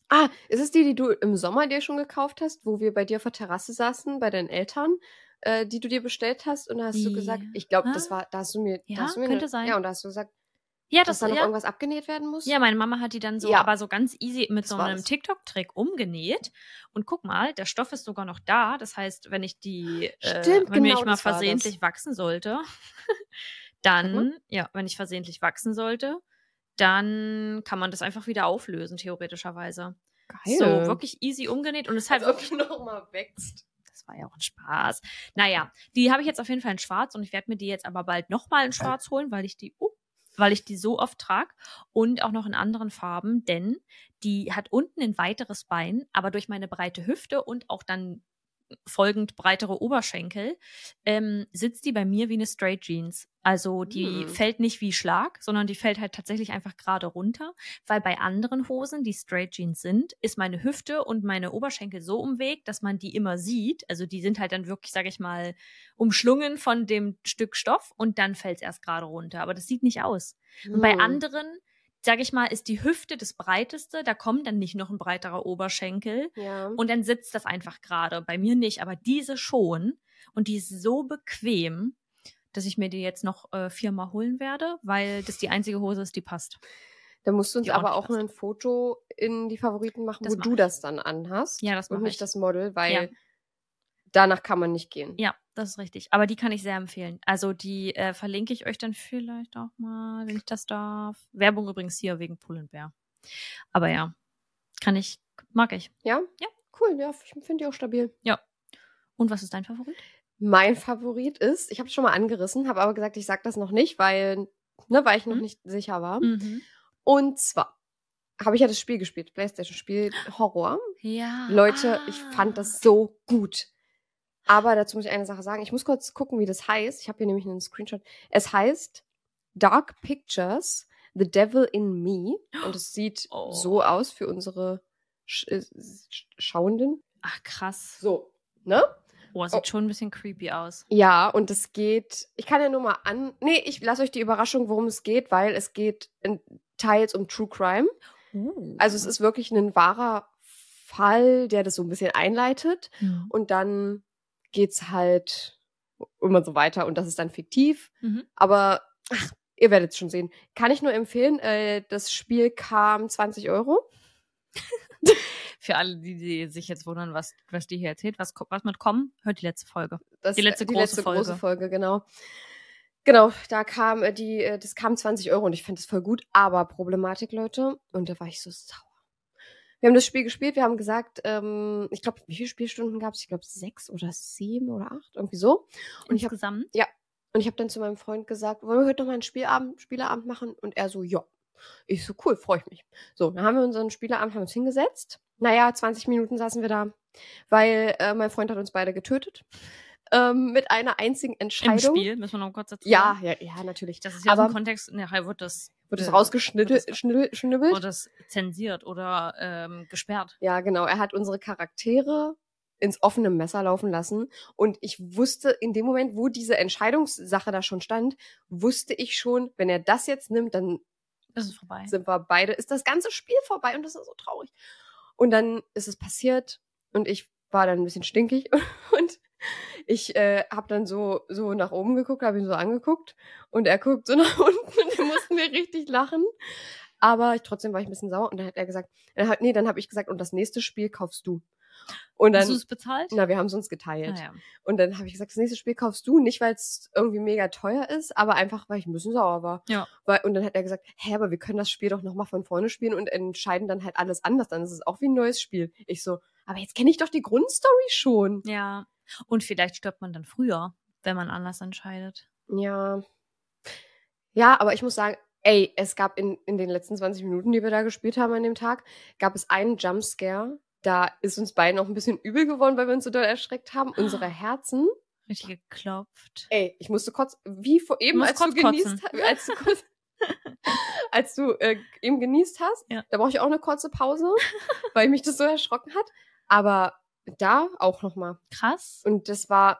Ah, 0.10 0.30
ist 0.50 0.60
es 0.60 0.72
die, 0.72 0.84
die 0.84 0.96
du 0.96 1.10
im 1.10 1.38
Sommer 1.38 1.68
dir 1.68 1.80
schon 1.82 1.98
gekauft 1.98 2.42
hast, 2.42 2.66
wo 2.66 2.80
wir 2.82 2.94
bei 2.94 3.06
dir 3.06 3.18
auf 3.18 3.24
der 3.24 3.32
Terrasse 3.32 3.72
saßen, 3.74 4.20
bei 4.20 4.30
deinen 4.30 4.50
Eltern, 4.50 4.98
äh, 5.42 5.66
die 5.66 5.80
du 5.80 5.88
dir 5.88 6.04
bestellt 6.04 6.46
hast? 6.46 6.70
Und 6.70 6.80
da 6.80 6.86
hast 6.88 7.04
du 7.06 7.10
Die- 7.10 7.16
gesagt, 7.16 7.44
ich 7.54 7.70
glaube, 7.70 7.92
das 7.94 8.12
war, 8.12 8.28
da 8.32 8.40
hast 8.40 8.54
du 8.54 8.62
mir, 8.62 8.82
Ja, 8.88 8.98
da 8.98 9.04
hast 9.04 9.16
du 9.16 9.22
mir 9.22 9.28
könnte 9.28 9.46
ne, 9.46 9.50
sein. 9.50 9.68
Ja, 9.68 9.78
und 9.78 9.84
da 9.84 9.90
hast 9.90 10.04
du 10.04 10.10
gesagt, 10.10 10.34
Ja, 10.94 11.04
dass 11.04 11.20
das 11.20 11.20
da 11.20 11.28
noch 11.30 11.36
ja, 11.36 11.42
irgendwas 11.44 11.64
abgenäht 11.66 12.08
werden 12.10 12.28
muss? 12.30 12.46
Ja, 12.46 12.60
meine 12.60 12.76
Mama 12.76 13.00
hat 13.00 13.14
die 13.14 13.20
dann 13.20 13.40
so, 13.40 13.50
Ja. 13.50 13.60
aber 13.62 13.78
so 13.78 13.88
ganz 13.88 14.16
easy 14.20 14.48
mit 14.52 14.68
so 14.68 14.76
Das 14.76 14.80
war 14.84 14.90
einem. 14.92 15.04
TikTok-Trick 15.04 15.76
umgenäht. 15.76 16.52
Und 16.94 17.06
guck 17.06 17.24
mal, 17.24 17.54
der 17.54 17.66
Stoff 17.66 17.94
ist 17.94 18.04
sogar 18.04 18.26
noch 18.26 18.40
da. 18.40 18.78
Das 18.78 18.98
heißt, 18.98 19.32
wenn 19.32 19.42
ich 19.42 19.60
die, 19.60 20.08
äh, 20.20 20.44
Stimmt, 20.44 20.70
wenn 20.70 20.84
genau 20.84 21.00
ich 21.00 21.06
mal 21.06 21.16
versehentlich 21.18 21.82
wachsen 21.82 22.14
sollte, 22.14 22.60
dann, 23.82 24.14
mal. 24.14 24.42
ja, 24.50 24.70
wenn 24.74 24.86
ich 24.86 24.96
versehentlich 24.96 25.42
wachsen 25.42 25.74
sollte, 25.74 26.18
dann 26.78 27.62
kann 27.66 27.80
man 27.80 27.92
das 27.92 28.02
einfach 28.02 28.28
wieder 28.28 28.46
auflösen, 28.46 28.98
theoretischerweise. 28.98 29.96
Geil. 30.28 30.58
So, 30.60 30.66
wirklich 30.88 31.22
easy 31.22 31.48
umgenäht 31.48 31.90
und 31.90 31.96
es 31.98 32.10
halt 32.10 32.24
Als 32.24 32.36
ob 32.36 32.42
wirklich 32.42 32.50
du 32.50 32.56
noch 32.70 32.84
mal 32.86 33.08
wächst. 33.12 33.66
das 33.90 34.08
war 34.08 34.18
ja 34.18 34.26
auch 34.26 34.34
ein 34.36 34.42
Spaß. 34.42 35.02
Naja, 35.36 35.72
die 35.96 36.12
habe 36.12 36.22
ich 36.22 36.28
jetzt 36.28 36.40
auf 36.40 36.50
jeden 36.50 36.62
Fall 36.62 36.72
in 36.72 36.78
schwarz 36.80 37.16
und 37.16 37.24
ich 37.24 37.34
werde 37.34 37.50
mir 37.50 37.58
die 37.58 37.68
jetzt 37.68 37.86
aber 37.86 38.04
bald 38.04 38.30
nochmal 38.30 38.66
in 38.66 38.72
schwarz 38.74 39.10
holen, 39.10 39.32
weil 39.32 39.46
ich 39.46 39.58
die, 39.58 39.74
uh, 39.80 39.90
weil 40.38 40.52
ich 40.52 40.66
die 40.66 40.78
so 40.78 41.00
oft 41.00 41.20
trage 41.20 41.52
und 41.94 42.24
auch 42.24 42.32
noch 42.32 42.46
in 42.46 42.54
anderen 42.54 42.92
Farben, 42.92 43.46
denn 43.46 43.78
die 44.24 44.54
hat 44.54 44.72
unten 44.72 45.02
ein 45.02 45.18
weiteres 45.18 45.64
Bein, 45.64 46.06
aber 46.14 46.32
durch 46.32 46.48
meine 46.48 46.68
breite 46.68 47.06
Hüfte 47.06 47.44
und 47.44 47.70
auch 47.70 47.84
dann 47.84 48.22
folgend 48.88 49.36
breitere 49.36 49.82
Oberschenkel 49.82 50.58
ähm, 51.06 51.46
sitzt 51.52 51.86
die 51.86 51.92
bei 51.92 52.06
mir 52.06 52.30
wie 52.30 52.34
eine 52.34 52.46
Straight 52.48 52.82
Jeans. 52.82 53.28
Also 53.44 53.86
die 53.86 54.26
Hm. 54.26 54.30
fällt 54.30 54.60
nicht 54.60 54.82
wie 54.82 54.94
Schlag, 54.94 55.42
sondern 55.42 55.66
die 55.66 55.74
fällt 55.76 56.00
halt 56.00 56.14
tatsächlich 56.14 56.52
einfach 56.52 56.78
gerade 56.78 57.08
runter, 57.08 57.54
weil 57.88 58.00
bei 58.00 58.20
anderen 58.20 58.70
Hosen, 58.70 59.04
die 59.04 59.14
Straight 59.14 59.52
Jeans 59.52 59.82
sind, 59.82 60.14
ist 60.22 60.38
meine 60.38 60.64
Hüfte 60.64 61.04
und 61.04 61.24
meine 61.24 61.52
Oberschenkel 61.52 62.02
so 62.02 62.20
umwegt, 62.20 62.68
dass 62.68 62.84
man 62.84 63.00
die 63.00 63.16
immer 63.16 63.38
sieht. 63.40 63.84
Also 63.90 64.06
die 64.06 64.22
sind 64.22 64.40
halt 64.40 64.52
dann 64.52 64.68
wirklich, 64.68 64.92
sage 64.92 65.10
ich 65.10 65.20
mal, 65.20 65.56
umschlungen 65.96 66.58
von 66.58 66.86
dem 66.86 67.18
Stück 67.26 67.56
Stoff 67.56 67.92
und 67.98 68.20
dann 68.20 68.36
fällt 68.36 68.58
es 68.58 68.62
erst 68.62 68.84
gerade 68.84 69.06
runter. 69.06 69.42
Aber 69.42 69.54
das 69.56 69.66
sieht 69.66 69.84
nicht 69.84 70.02
aus. 70.04 70.38
Und 70.72 70.82
bei 70.82 70.98
Hm. 71.00 71.00
anderen, 71.00 71.48
sag 72.02 72.20
ich 72.20 72.34
mal, 72.34 72.46
ist 72.48 72.68
die 72.68 72.84
Hüfte 72.84 73.18
das 73.18 73.34
breiteste, 73.34 74.04
da 74.04 74.14
kommt 74.14 74.48
dann 74.48 74.58
nicht 74.60 74.76
noch 74.76 74.90
ein 74.90 74.98
breiterer 74.98 75.46
Oberschenkel 75.46 76.32
Ja. 76.36 76.68
und 76.68 76.90
dann 76.90 77.04
sitzt 77.04 77.34
das 77.36 77.46
einfach 77.46 77.82
gerade. 77.82 78.22
Bei 78.22 78.38
mir 78.38 78.56
nicht, 78.56 78.82
aber 78.82 78.96
diese 78.96 79.38
schon. 79.38 79.94
Und 80.34 80.48
die 80.48 80.58
ist 80.58 80.70
so 80.70 81.04
bequem, 81.04 81.96
dass 82.54 82.66
ich 82.66 82.78
mir 82.78 82.90
die 82.90 83.02
jetzt 83.02 83.24
noch 83.24 83.52
äh, 83.54 83.70
viermal 83.70 84.12
holen 84.12 84.40
werde, 84.40 84.78
weil 84.84 85.24
das 85.24 85.38
die 85.38 85.50
einzige 85.50 85.80
Hose 85.80 86.02
ist, 86.02 86.16
die 86.16 86.22
passt. 86.22 86.60
Da 87.24 87.32
musst 87.32 87.54
du 87.54 87.60
uns 87.60 87.70
aber 87.70 87.94
auch 87.96 88.10
ein 88.10 88.30
Foto 88.30 88.98
in 89.16 89.48
die 89.48 89.58
Favoriten 89.58 90.06
machen, 90.06 90.24
Das 90.24 90.34
wo 90.34 90.38
mach 90.38 90.44
du 90.44 90.52
ich. 90.52 90.58
das 90.58 90.80
dann 90.82 90.98
anhast. 91.00 91.62
Ja, 91.62 91.76
das 91.76 91.90
und 91.90 91.98
mache 91.98 92.04
nicht 92.06 92.14
ich. 92.14 92.20
das 92.20 92.36
Model, 92.36 92.76
weil 92.76 92.94
Ja. 92.94 93.08
Danach 94.12 94.44
kann 94.44 94.60
man 94.60 94.72
nicht 94.72 94.92
gehen. 94.92 95.14
Ja, 95.18 95.36
das 95.54 95.70
ist 95.70 95.78
richtig. 95.80 96.08
Aber 96.12 96.28
die 96.28 96.36
kann 96.36 96.52
ich 96.52 96.64
sehr 96.64 96.76
empfehlen. 96.76 97.20
Also 97.26 97.54
die 97.54 97.96
äh, 97.96 98.14
verlinke 98.14 98.54
ich 98.54 98.66
euch 98.66 98.78
dann 98.78 98.94
vielleicht 98.94 99.56
auch 99.58 99.70
mal, 99.78 100.28
wenn 100.28 100.38
ich 100.38 100.46
das 100.46 100.66
darf. 100.66 101.18
Werbung 101.32 101.68
übrigens 101.68 101.98
hier 101.98 102.20
wegen 102.20 102.38
Pull 102.38 102.68
Bear. 102.72 102.94
Aber 103.72 103.90
ja, 103.90 104.14
kann 104.82 104.96
ich, 104.96 105.20
mag 105.52 105.74
ich. 105.74 105.92
Ja? 106.04 106.22
Ja. 106.40 106.48
Cool, 106.80 106.98
ja, 107.00 107.12
ich 107.12 107.44
finde 107.44 107.64
die 107.64 107.66
auch 107.68 107.74
stabil. 107.74 108.14
Und 109.18 109.30
was 109.30 109.44
ist 109.44 109.54
dein 109.54 109.66
Favorit? 109.66 109.96
Mein 110.40 110.76
Favorit 110.76 111.38
ist, 111.38 111.72
ich 111.72 111.78
habe 111.80 111.88
es 111.88 111.94
schon 111.94 112.04
mal 112.04 112.14
angerissen, 112.14 112.68
habe 112.68 112.82
aber 112.82 112.96
gesagt, 112.96 113.18
ich 113.18 113.28
sag 113.28 113.44
das 113.44 113.56
noch 113.56 113.70
nicht, 113.70 114.00
weil, 114.00 114.48
ne, 114.88 115.06
weil 115.06 115.20
ich 115.20 115.28
noch 115.28 115.36
Mhm. 115.36 115.42
nicht 115.42 115.60
sicher 115.64 116.02
war. 116.02 116.20
Mhm. 116.20 116.64
Und 117.04 117.38
zwar 117.40 117.80
habe 118.44 118.56
ich 118.56 118.62
ja 118.62 118.68
das 118.68 118.80
Spiel 118.80 118.98
gespielt, 118.98 119.36
PlayStation-Spiel 119.36 120.12
Horror. 120.40 120.80
Ja. 121.02 121.48
Leute, 121.52 122.00
ich 122.08 122.16
ah. 122.20 122.32
fand 122.32 122.58
das 122.58 122.80
so 122.80 123.20
gut. 123.28 123.68
Aber 124.52 124.76
dazu 124.76 124.98
muss 124.98 125.06
ich 125.06 125.12
eine 125.12 125.26
Sache 125.26 125.44
sagen. 125.44 125.64
Ich 125.64 125.72
muss 125.72 125.86
kurz 125.86 126.14
gucken, 126.14 126.38
wie 126.40 126.46
das 126.46 126.68
heißt. 126.68 127.02
Ich 127.02 127.08
habe 127.08 127.18
hier 127.20 127.28
nämlich 127.28 127.46
einen 127.46 127.62
Screenshot. 127.62 128.02
Es 128.30 128.52
heißt 128.52 129.04
Dark 129.54 130.02
Pictures, 130.02 130.88
The 131.14 131.30
Devil 131.30 131.64
in 131.72 132.04
Me. 132.04 132.36
Und 132.66 132.76
es 132.76 132.92
sieht 132.92 133.28
Oh. 133.32 133.54
so 133.54 133.82
aus 133.82 134.12
für 134.12 134.28
unsere 134.28 134.82
Sch 135.26 135.48
äh, 135.48 135.62
Sch 136.10 136.28
Schauenden. 136.38 137.02
Ach, 137.22 137.42
krass. 137.44 137.98
So, 138.02 138.30
ne? 138.66 138.84
Oh, 139.34 139.48
sieht 139.48 139.62
Oh. 139.62 139.64
schon 139.64 139.86
ein 139.86 139.88
bisschen 139.88 140.12
creepy 140.12 140.52
aus. 140.52 140.86
Ja, 140.90 141.30
und 141.30 141.50
es 141.50 141.72
geht. 141.72 142.28
Ich 142.36 142.46
kann 142.46 142.60
ja 142.62 142.68
nur 142.68 142.82
mal 142.82 142.98
an. 143.06 143.34
Nee, 143.40 143.64
ich 143.66 143.82
lasse 143.82 144.02
euch 144.04 144.12
die 144.12 144.20
Überraschung, 144.20 144.68
worum 144.68 144.88
es 144.88 145.04
geht, 145.04 145.32
weil 145.32 145.54
es 145.56 145.72
geht 145.72 146.10
in, 146.22 146.42
teils 146.78 147.16
um 147.16 147.30
True 147.30 147.48
Crime. 147.48 147.88
Uh. 148.34 148.76
Also 148.80 148.98
es 148.98 149.06
ist 149.06 149.22
wirklich 149.22 149.52
ein 149.52 149.74
wahrer 149.76 150.28
Fall, 150.86 151.48
der 151.48 151.64
das 151.64 151.76
so 151.76 151.84
ein 151.84 151.90
bisschen 151.90 152.12
einleitet. 152.12 152.92
Mhm. 153.00 153.28
Und 153.30 153.50
dann 153.52 154.04
geht's 154.52 154.90
halt 154.90 155.60
immer 156.22 156.44
so 156.44 156.56
weiter 156.56 156.86
und 156.86 156.98
das 156.98 157.08
ist 157.08 157.20
dann 157.20 157.30
fiktiv. 157.30 157.92
Mhm. 158.02 158.24
Aber 158.36 158.82
ach, 159.12 159.32
ihr 159.56 159.72
werdet 159.72 159.92
es 159.92 159.98
schon 159.98 160.10
sehen. 160.10 160.32
Kann 160.56 160.72
ich 160.72 160.82
nur 160.82 160.94
empfehlen. 160.94 161.40
Äh, 161.40 161.84
das 161.90 162.12
Spiel 162.12 162.50
kam 162.50 163.08
20 163.10 163.50
Euro. 163.50 163.88
Für 165.60 165.76
alle, 165.76 165.98
die, 165.98 166.18
die 166.18 166.48
sich 166.48 166.68
jetzt 166.68 166.88
wundern, 166.88 167.14
was, 167.14 167.36
was 167.52 167.68
die 167.68 167.78
hier 167.78 167.90
erzählt, 167.90 168.18
was, 168.18 168.34
was 168.50 168.64
mit 168.64 168.80
kommen, 168.80 169.14
hört 169.22 169.42
die 169.42 169.46
letzte 169.46 169.68
Folge. 169.68 170.00
Das, 170.22 170.36
Die 170.36 170.42
letzte 170.42 170.66
die 170.66 170.74
große 170.74 170.82
letzte 170.84 171.04
Folge. 171.04 171.20
große 171.20 171.36
Folge, 171.38 171.70
genau. 171.70 172.04
Genau, 173.04 173.32
da 173.50 173.64
kam 173.64 174.04
äh, 174.04 174.14
die, 174.14 174.44
äh, 174.44 174.58
das 174.58 174.76
kam 174.76 174.98
20 174.98 175.32
Euro 175.32 175.46
und 175.46 175.54
ich 175.54 175.64
finde 175.64 175.80
das 175.80 175.86
voll 175.88 176.02
gut. 176.02 176.24
Aber 176.32 176.66
Problematik, 176.66 177.32
Leute, 177.32 177.80
und 177.92 178.10
da 178.10 178.20
war 178.20 178.28
ich 178.28 178.42
so 178.42 178.50
sauer. 178.52 178.91
Wir 179.82 179.88
haben 179.88 179.96
das 179.96 180.06
Spiel 180.06 180.24
gespielt, 180.24 180.56
wir 180.56 180.64
haben 180.64 180.78
gesagt, 180.78 181.22
ähm, 181.24 181.88
ich 181.92 182.02
glaube, 182.02 182.22
wie 182.28 182.36
viele 182.36 182.48
Spielstunden 182.48 183.00
gab 183.00 183.14
es? 183.16 183.22
Ich 183.22 183.28
glaube, 183.28 183.44
sechs 183.46 183.90
oder 183.90 184.12
sieben 184.12 184.70
oder 184.70 184.92
acht, 184.92 185.16
irgendwie 185.16 185.36
so. 185.38 185.68
Und 186.08 186.16
ich 186.16 186.24
habe 186.24 186.36
Insgesamt. 186.36 186.66
Und 187.34 187.40
ich 187.42 187.48
habe 187.48 187.56
dann 187.56 187.70
zu 187.70 187.80
meinem 187.80 187.96
Freund 187.98 188.28
gesagt, 188.28 188.62
wollen 188.64 188.80
wir 188.82 188.86
heute 188.88 189.04
noch 189.04 189.08
mal 189.08 189.14
einen 189.14 189.22
Spielabend, 189.22 189.80
Spieleabend 189.82 190.26
machen? 190.28 190.54
Und 190.62 190.76
er 190.76 190.90
so, 190.90 191.02
ja. 191.02 191.24
Ich 191.88 192.06
so, 192.06 192.14
cool, 192.26 192.36
freue 192.36 192.60
ich 192.60 192.66
mich. 192.68 192.86
So, 193.16 193.30
dann 193.32 193.46
haben 193.46 193.56
wir 193.56 193.64
unseren 193.64 193.90
Spieleabend, 193.90 194.34
haben 194.34 194.42
uns 194.42 194.52
hingesetzt. 194.54 195.20
Naja, 195.38 195.74
20 195.74 196.08
Minuten 196.08 196.38
saßen 196.38 196.62
wir 196.62 196.70
da, 196.70 196.94
weil 197.50 197.96
äh, 198.00 198.14
mein 198.14 198.30
Freund 198.30 198.52
hat 198.52 198.58
uns 198.58 198.72
beide 198.72 198.94
getötet. 198.94 199.44
Ähm, 200.12 200.52
mit 200.52 200.70
einer 200.70 201.00
einzigen 201.00 201.34
Im 201.34 201.40
Entscheidung. 201.46 201.96
Spiel, 201.96 202.18
müssen 202.18 202.34
wir 202.34 202.46
noch 202.46 202.52
kurz 202.52 202.72
dazu 202.72 202.88
Ja, 202.90 203.16
sagen. 203.16 203.26
ja, 203.26 203.36
ja, 203.40 203.64
natürlich. 203.64 204.02
Das 204.02 204.14
ist 204.14 204.26
ja 204.26 204.34
Aber 204.34 204.48
dem 204.48 204.54
Kontext, 204.54 204.92
nachher 204.92 205.26
wird 205.26 205.40
das, 205.40 205.72
wird 205.92 206.02
es 206.02 206.08
äh, 206.08 206.12
rausgeschnibbelt, 206.12 206.88
wird 206.88 207.84
das 207.84 208.10
zensiert 208.30 208.86
oder 208.86 209.36
ähm, 209.38 209.88
gesperrt. 209.90 210.38
Ja, 210.40 210.62
genau. 210.62 210.86
Er 210.86 210.98
hat 210.98 211.14
unsere 211.14 211.38
Charaktere 211.38 212.36
ins 212.80 213.04
offene 213.04 213.30
Messer 213.30 213.62
laufen 213.62 213.92
lassen. 213.92 214.32
Und 214.56 214.78
ich 214.82 214.98
wusste 215.00 215.52
in 215.52 215.74
dem 215.74 215.86
Moment, 215.86 216.16
wo 216.16 216.30
diese 216.30 216.58
Entscheidungssache 216.58 217.52
da 217.52 217.62
schon 217.62 217.82
stand, 217.82 218.16
wusste 218.50 218.94
ich 218.94 219.18
schon, 219.18 219.52
wenn 219.58 219.70
er 219.70 219.80
das 219.80 220.08
jetzt 220.08 220.32
nimmt, 220.32 220.56
dann 220.56 220.80
sind 221.86 222.08
wir 222.08 222.20
beide, 222.20 222.54
ist 222.54 222.72
das 222.72 222.84
ganze 222.84 223.12
Spiel 223.12 223.38
vorbei 223.44 223.76
und 223.76 223.84
das 223.84 223.96
ist 223.96 224.06
so 224.06 224.14
traurig. 224.18 224.52
Und 225.16 225.32
dann 225.32 225.62
ist 225.74 225.88
es 225.88 225.96
passiert 225.96 226.60
und 226.94 227.08
ich 227.08 227.30
war 227.52 227.68
dann 227.68 227.80
ein 227.80 227.84
bisschen 227.84 228.04
stinkig 228.04 228.50
und 228.98 229.20
ich 229.88 230.16
äh, 230.16 230.44
habe 230.52 230.68
dann 230.68 230.86
so 230.86 231.22
so 231.28 231.54
nach 231.54 231.72
oben 231.72 231.96
geguckt, 231.96 232.24
habe 232.24 232.40
ihn 232.40 232.46
so 232.46 232.54
angeguckt 232.54 233.16
und 233.50 233.68
er 233.68 233.78
guckt 233.78 234.08
so 234.08 234.16
nach 234.16 234.40
unten 234.40 234.58
und 234.60 235.00
dann 235.00 235.08
mussten 235.08 235.38
wir 235.38 235.52
richtig 235.52 235.90
lachen. 235.90 236.24
Aber 237.00 237.36
ich, 237.36 237.42
trotzdem 237.42 237.74
war 237.74 237.82
ich 237.82 237.88
ein 237.88 237.92
bisschen 237.92 238.10
sauer 238.12 238.32
und 238.32 238.38
dann 238.40 238.48
hat 238.48 238.58
er 238.58 238.66
gesagt, 238.66 238.90
er 239.16 239.28
hat, 239.28 239.42
nee, 239.42 239.54
dann 239.54 239.68
habe 239.68 239.80
ich 239.80 239.90
gesagt, 239.90 240.10
und 240.10 240.20
das 240.20 240.34
nächste 240.34 240.62
Spiel 240.62 240.90
kaufst 240.90 241.26
du. 241.26 241.42
Und 242.16 242.36
Hast 242.36 242.44
dann, 242.44 242.50
du 242.50 242.56
es 242.58 242.66
bezahlt? 242.68 243.10
na, 243.12 243.28
wir 243.28 243.38
haben 243.38 243.48
es 243.48 243.54
uns 243.56 243.68
geteilt. 243.68 244.16
Ah, 244.20 244.24
ja. 244.26 244.34
Und 244.64 244.78
dann 244.78 244.98
habe 245.00 245.08
ich 245.08 245.14
gesagt, 245.14 245.32
das 245.32 245.38
nächste 245.38 245.58
Spiel 245.58 245.74
kaufst 245.74 246.06
du, 246.06 246.20
nicht 246.20 246.40
weil 246.40 246.54
es 246.54 246.92
irgendwie 246.96 247.20
mega 247.20 247.48
teuer 247.48 247.90
ist, 247.90 248.16
aber 248.16 248.36
einfach, 248.36 248.70
weil 248.70 248.78
ich 248.78 248.86
ein 248.86 248.94
bisschen 248.94 249.14
sauer 249.14 249.42
war. 249.42 249.64
Ja. 249.68 249.88
Weil, 250.06 250.20
und 250.24 250.36
dann 250.36 250.46
hat 250.46 250.54
er 250.54 250.62
gesagt, 250.62 250.86
hä, 250.98 251.16
aber 251.16 251.32
wir 251.32 251.40
können 251.40 251.58
das 251.58 251.72
Spiel 251.72 251.90
doch 251.90 252.04
nochmal 252.04 252.28
von 252.28 252.44
vorne 252.44 252.70
spielen 252.70 252.94
und 252.94 253.08
entscheiden 253.08 253.68
dann 253.68 253.84
halt 253.84 253.98
alles 253.98 254.24
anders. 254.24 254.50
Dann 254.50 254.62
ist 254.62 254.72
es 254.72 254.86
auch 254.86 255.02
wie 255.02 255.08
ein 255.08 255.16
neues 255.16 255.42
Spiel. 255.42 255.74
Ich 255.88 256.04
so, 256.04 256.20
aber 256.46 256.60
jetzt 256.60 256.76
kenne 256.76 256.92
ich 256.92 256.98
doch 256.98 257.10
die 257.10 257.24
Grundstory 257.24 257.88
schon. 257.90 258.44
ja. 258.46 258.86
Und 259.28 259.44
vielleicht 259.44 259.76
stirbt 259.76 260.02
man 260.02 260.14
dann 260.14 260.26
früher, 260.26 260.74
wenn 261.04 261.16
man 261.16 261.30
anders 261.30 261.62
entscheidet. 261.62 262.30
Ja. 262.48 263.02
Ja, 264.34 264.60
aber 264.60 264.74
ich 264.74 264.82
muss 264.82 264.96
sagen, 264.96 265.18
ey, 265.44 265.74
es 265.76 265.96
gab 265.96 266.18
in, 266.18 266.38
in 266.46 266.58
den 266.58 266.70
letzten 266.70 266.96
20 266.98 267.24
Minuten, 267.24 267.52
die 267.52 267.64
wir 267.64 267.70
da 267.70 267.82
gespielt 267.82 268.18
haben 268.18 268.34
an 268.34 268.44
dem 268.44 268.56
Tag, 268.56 268.84
gab 269.20 269.36
es 269.36 269.50
einen 269.50 269.78
Jumpscare. 269.78 270.60
Da 270.84 271.10
ist 271.22 271.38
uns 271.38 271.54
beiden 271.54 271.80
auch 271.80 271.88
ein 271.88 271.94
bisschen 271.94 272.18
übel 272.20 272.46
geworden, 272.48 272.78
weil 272.78 272.88
wir 272.88 272.94
uns 272.94 273.04
so 273.04 273.10
doll 273.10 273.24
erschreckt 273.24 273.74
haben. 273.74 273.92
Unsere 273.98 274.28
Herzen 274.28 274.88
Richtig 275.30 275.62
geklopft. 275.70 276.48
Ey, 276.50 276.76
ich 276.80 276.90
musste 276.90 277.12
kurz, 277.12 277.38
wie 277.46 277.80
vor 277.80 277.98
eben, 278.02 278.22
als 278.22 278.40
du 278.40 278.52
genießt, 278.54 279.14
als 279.24 279.46
du, 279.46 279.54
kurz, 279.54 279.86
als 281.12 281.36
du 281.36 281.52
äh, 281.60 281.78
eben 282.02 282.20
genießt 282.20 282.60
hast, 282.60 282.86
Ja. 282.90 283.04
da 283.10 283.18
brauche 283.18 283.30
ich 283.30 283.40
auch 283.40 283.46
eine 283.46 283.60
kurze 283.60 283.90
Pause, 283.90 284.26
weil 284.94 285.08
mich 285.08 285.22
das 285.22 285.38
so 285.38 285.44
erschrocken 285.46 285.94
hat. 285.96 286.06
Aber 286.48 286.94
da 287.38 287.68
auch 287.80 288.02
noch 288.02 288.16
mal. 288.16 288.40
Krass. 288.52 289.02
Und 289.06 289.30
das 289.30 289.50
war, 289.50 289.80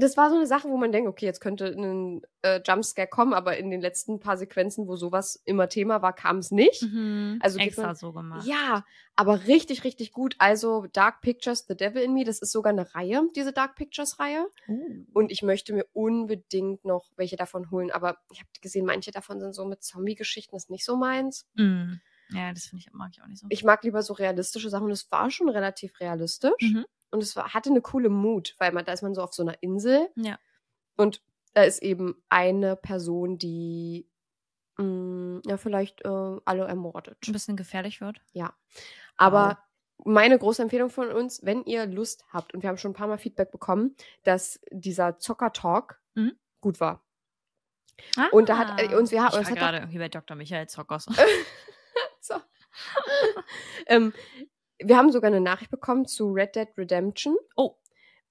das 0.00 0.16
war 0.16 0.30
so 0.30 0.36
eine 0.36 0.46
Sache, 0.48 0.68
wo 0.68 0.76
man 0.76 0.90
denkt, 0.90 1.08
okay, 1.08 1.26
jetzt 1.26 1.40
könnte 1.40 1.66
ein 1.66 2.20
äh, 2.42 2.60
Jumpscare 2.66 3.06
kommen, 3.06 3.32
aber 3.32 3.56
in 3.56 3.70
den 3.70 3.80
letzten 3.80 4.18
paar 4.18 4.36
Sequenzen, 4.36 4.88
wo 4.88 4.96
sowas 4.96 5.40
immer 5.44 5.68
Thema 5.68 6.02
war, 6.02 6.12
kam 6.12 6.38
es 6.38 6.50
nicht. 6.50 6.82
Mhm. 6.82 7.38
Also 7.40 7.60
extra 7.60 7.86
man- 7.86 7.94
so 7.94 8.12
gemacht. 8.12 8.46
Ja, 8.46 8.84
aber 9.14 9.46
richtig, 9.46 9.84
richtig 9.84 10.10
gut. 10.10 10.34
Also 10.38 10.86
Dark 10.92 11.20
Pictures, 11.20 11.66
The 11.68 11.76
Devil 11.76 12.02
in 12.02 12.14
Me, 12.14 12.24
das 12.24 12.40
ist 12.40 12.50
sogar 12.50 12.72
eine 12.72 12.94
Reihe, 12.96 13.22
diese 13.36 13.52
Dark 13.52 13.76
Pictures 13.76 14.18
Reihe. 14.18 14.46
Uh. 14.66 15.04
Und 15.12 15.30
ich 15.30 15.42
möchte 15.42 15.72
mir 15.72 15.86
unbedingt 15.92 16.84
noch 16.84 17.06
welche 17.16 17.36
davon 17.36 17.70
holen. 17.70 17.92
Aber 17.92 18.18
ich 18.32 18.40
habe 18.40 18.48
gesehen, 18.60 18.86
manche 18.86 19.12
davon 19.12 19.38
sind 19.40 19.54
so 19.54 19.64
mit 19.66 19.84
Zombie-Geschichten, 19.84 20.56
das 20.56 20.64
ist 20.64 20.70
nicht 20.70 20.84
so 20.84 20.96
meins. 20.96 21.46
Mm. 21.54 21.94
Ja, 22.30 22.52
das 22.52 22.66
finde 22.66 22.84
ich 22.86 22.92
mag 22.92 23.10
ich 23.12 23.22
auch 23.22 23.26
nicht 23.26 23.38
so. 23.40 23.46
Ich 23.50 23.62
mag 23.64 23.82
lieber 23.84 24.02
so 24.02 24.12
realistische 24.14 24.68
Sachen. 24.70 24.84
Und 24.86 24.90
es 24.92 25.10
war 25.12 25.30
schon 25.30 25.48
relativ 25.48 26.00
realistisch. 26.00 26.52
Mhm. 26.60 26.84
Und 27.10 27.22
es 27.22 27.36
war, 27.36 27.54
hatte 27.54 27.70
eine 27.70 27.80
coole 27.80 28.08
Mut, 28.08 28.54
weil 28.58 28.72
man, 28.72 28.84
da 28.84 28.92
ist 28.92 29.02
man 29.02 29.14
so 29.14 29.22
auf 29.22 29.32
so 29.32 29.42
einer 29.42 29.62
Insel. 29.62 30.08
Ja. 30.16 30.38
Und 30.96 31.22
da 31.54 31.62
ist 31.62 31.82
eben 31.82 32.22
eine 32.28 32.74
Person, 32.76 33.38
die 33.38 34.08
mh, 34.78 35.40
ja 35.46 35.56
vielleicht 35.56 36.04
äh, 36.04 36.08
alle 36.44 36.64
ermordet. 36.66 37.16
Ein 37.26 37.32
bisschen 37.32 37.56
gefährlich 37.56 38.00
wird. 38.00 38.20
Aber 39.16 39.58
meine 40.04 40.38
große 40.38 40.60
Empfehlung 40.62 40.90
von 40.90 41.10
uns, 41.10 41.42
wenn 41.44 41.64
ihr 41.64 41.86
Lust 41.86 42.24
habt, 42.32 42.52
und 42.52 42.62
wir 42.62 42.68
haben 42.68 42.76
schon 42.76 42.90
ein 42.90 42.94
paar 42.94 43.06
Mal 43.08 43.16
Feedback 43.18 43.50
bekommen, 43.50 43.96
dass 44.24 44.60
dieser 44.70 45.18
Zocker-Talk 45.18 46.00
Mhm. 46.14 46.32
gut 46.60 46.80
war. 46.80 47.02
Und 48.32 48.48
da 48.50 48.58
hat, 48.58 48.80
äh, 48.82 48.94
uns- 48.94 49.10
wir 49.10 49.22
haben- 49.24 49.40
ich 49.40 49.48
war 49.48 49.54
gerade 49.56 49.86
hier 49.86 50.00
bei 50.00 50.08
Dr. 50.10 50.36
Michael 50.36 50.66
Zockers. 50.68 51.06
Ähm, 53.86 54.12
wir 54.78 54.96
haben 54.96 55.12
sogar 55.12 55.28
eine 55.28 55.40
Nachricht 55.40 55.70
bekommen 55.70 56.06
zu 56.06 56.32
Red 56.32 56.56
Dead 56.56 56.68
Redemption. 56.76 57.36
Oh. 57.56 57.76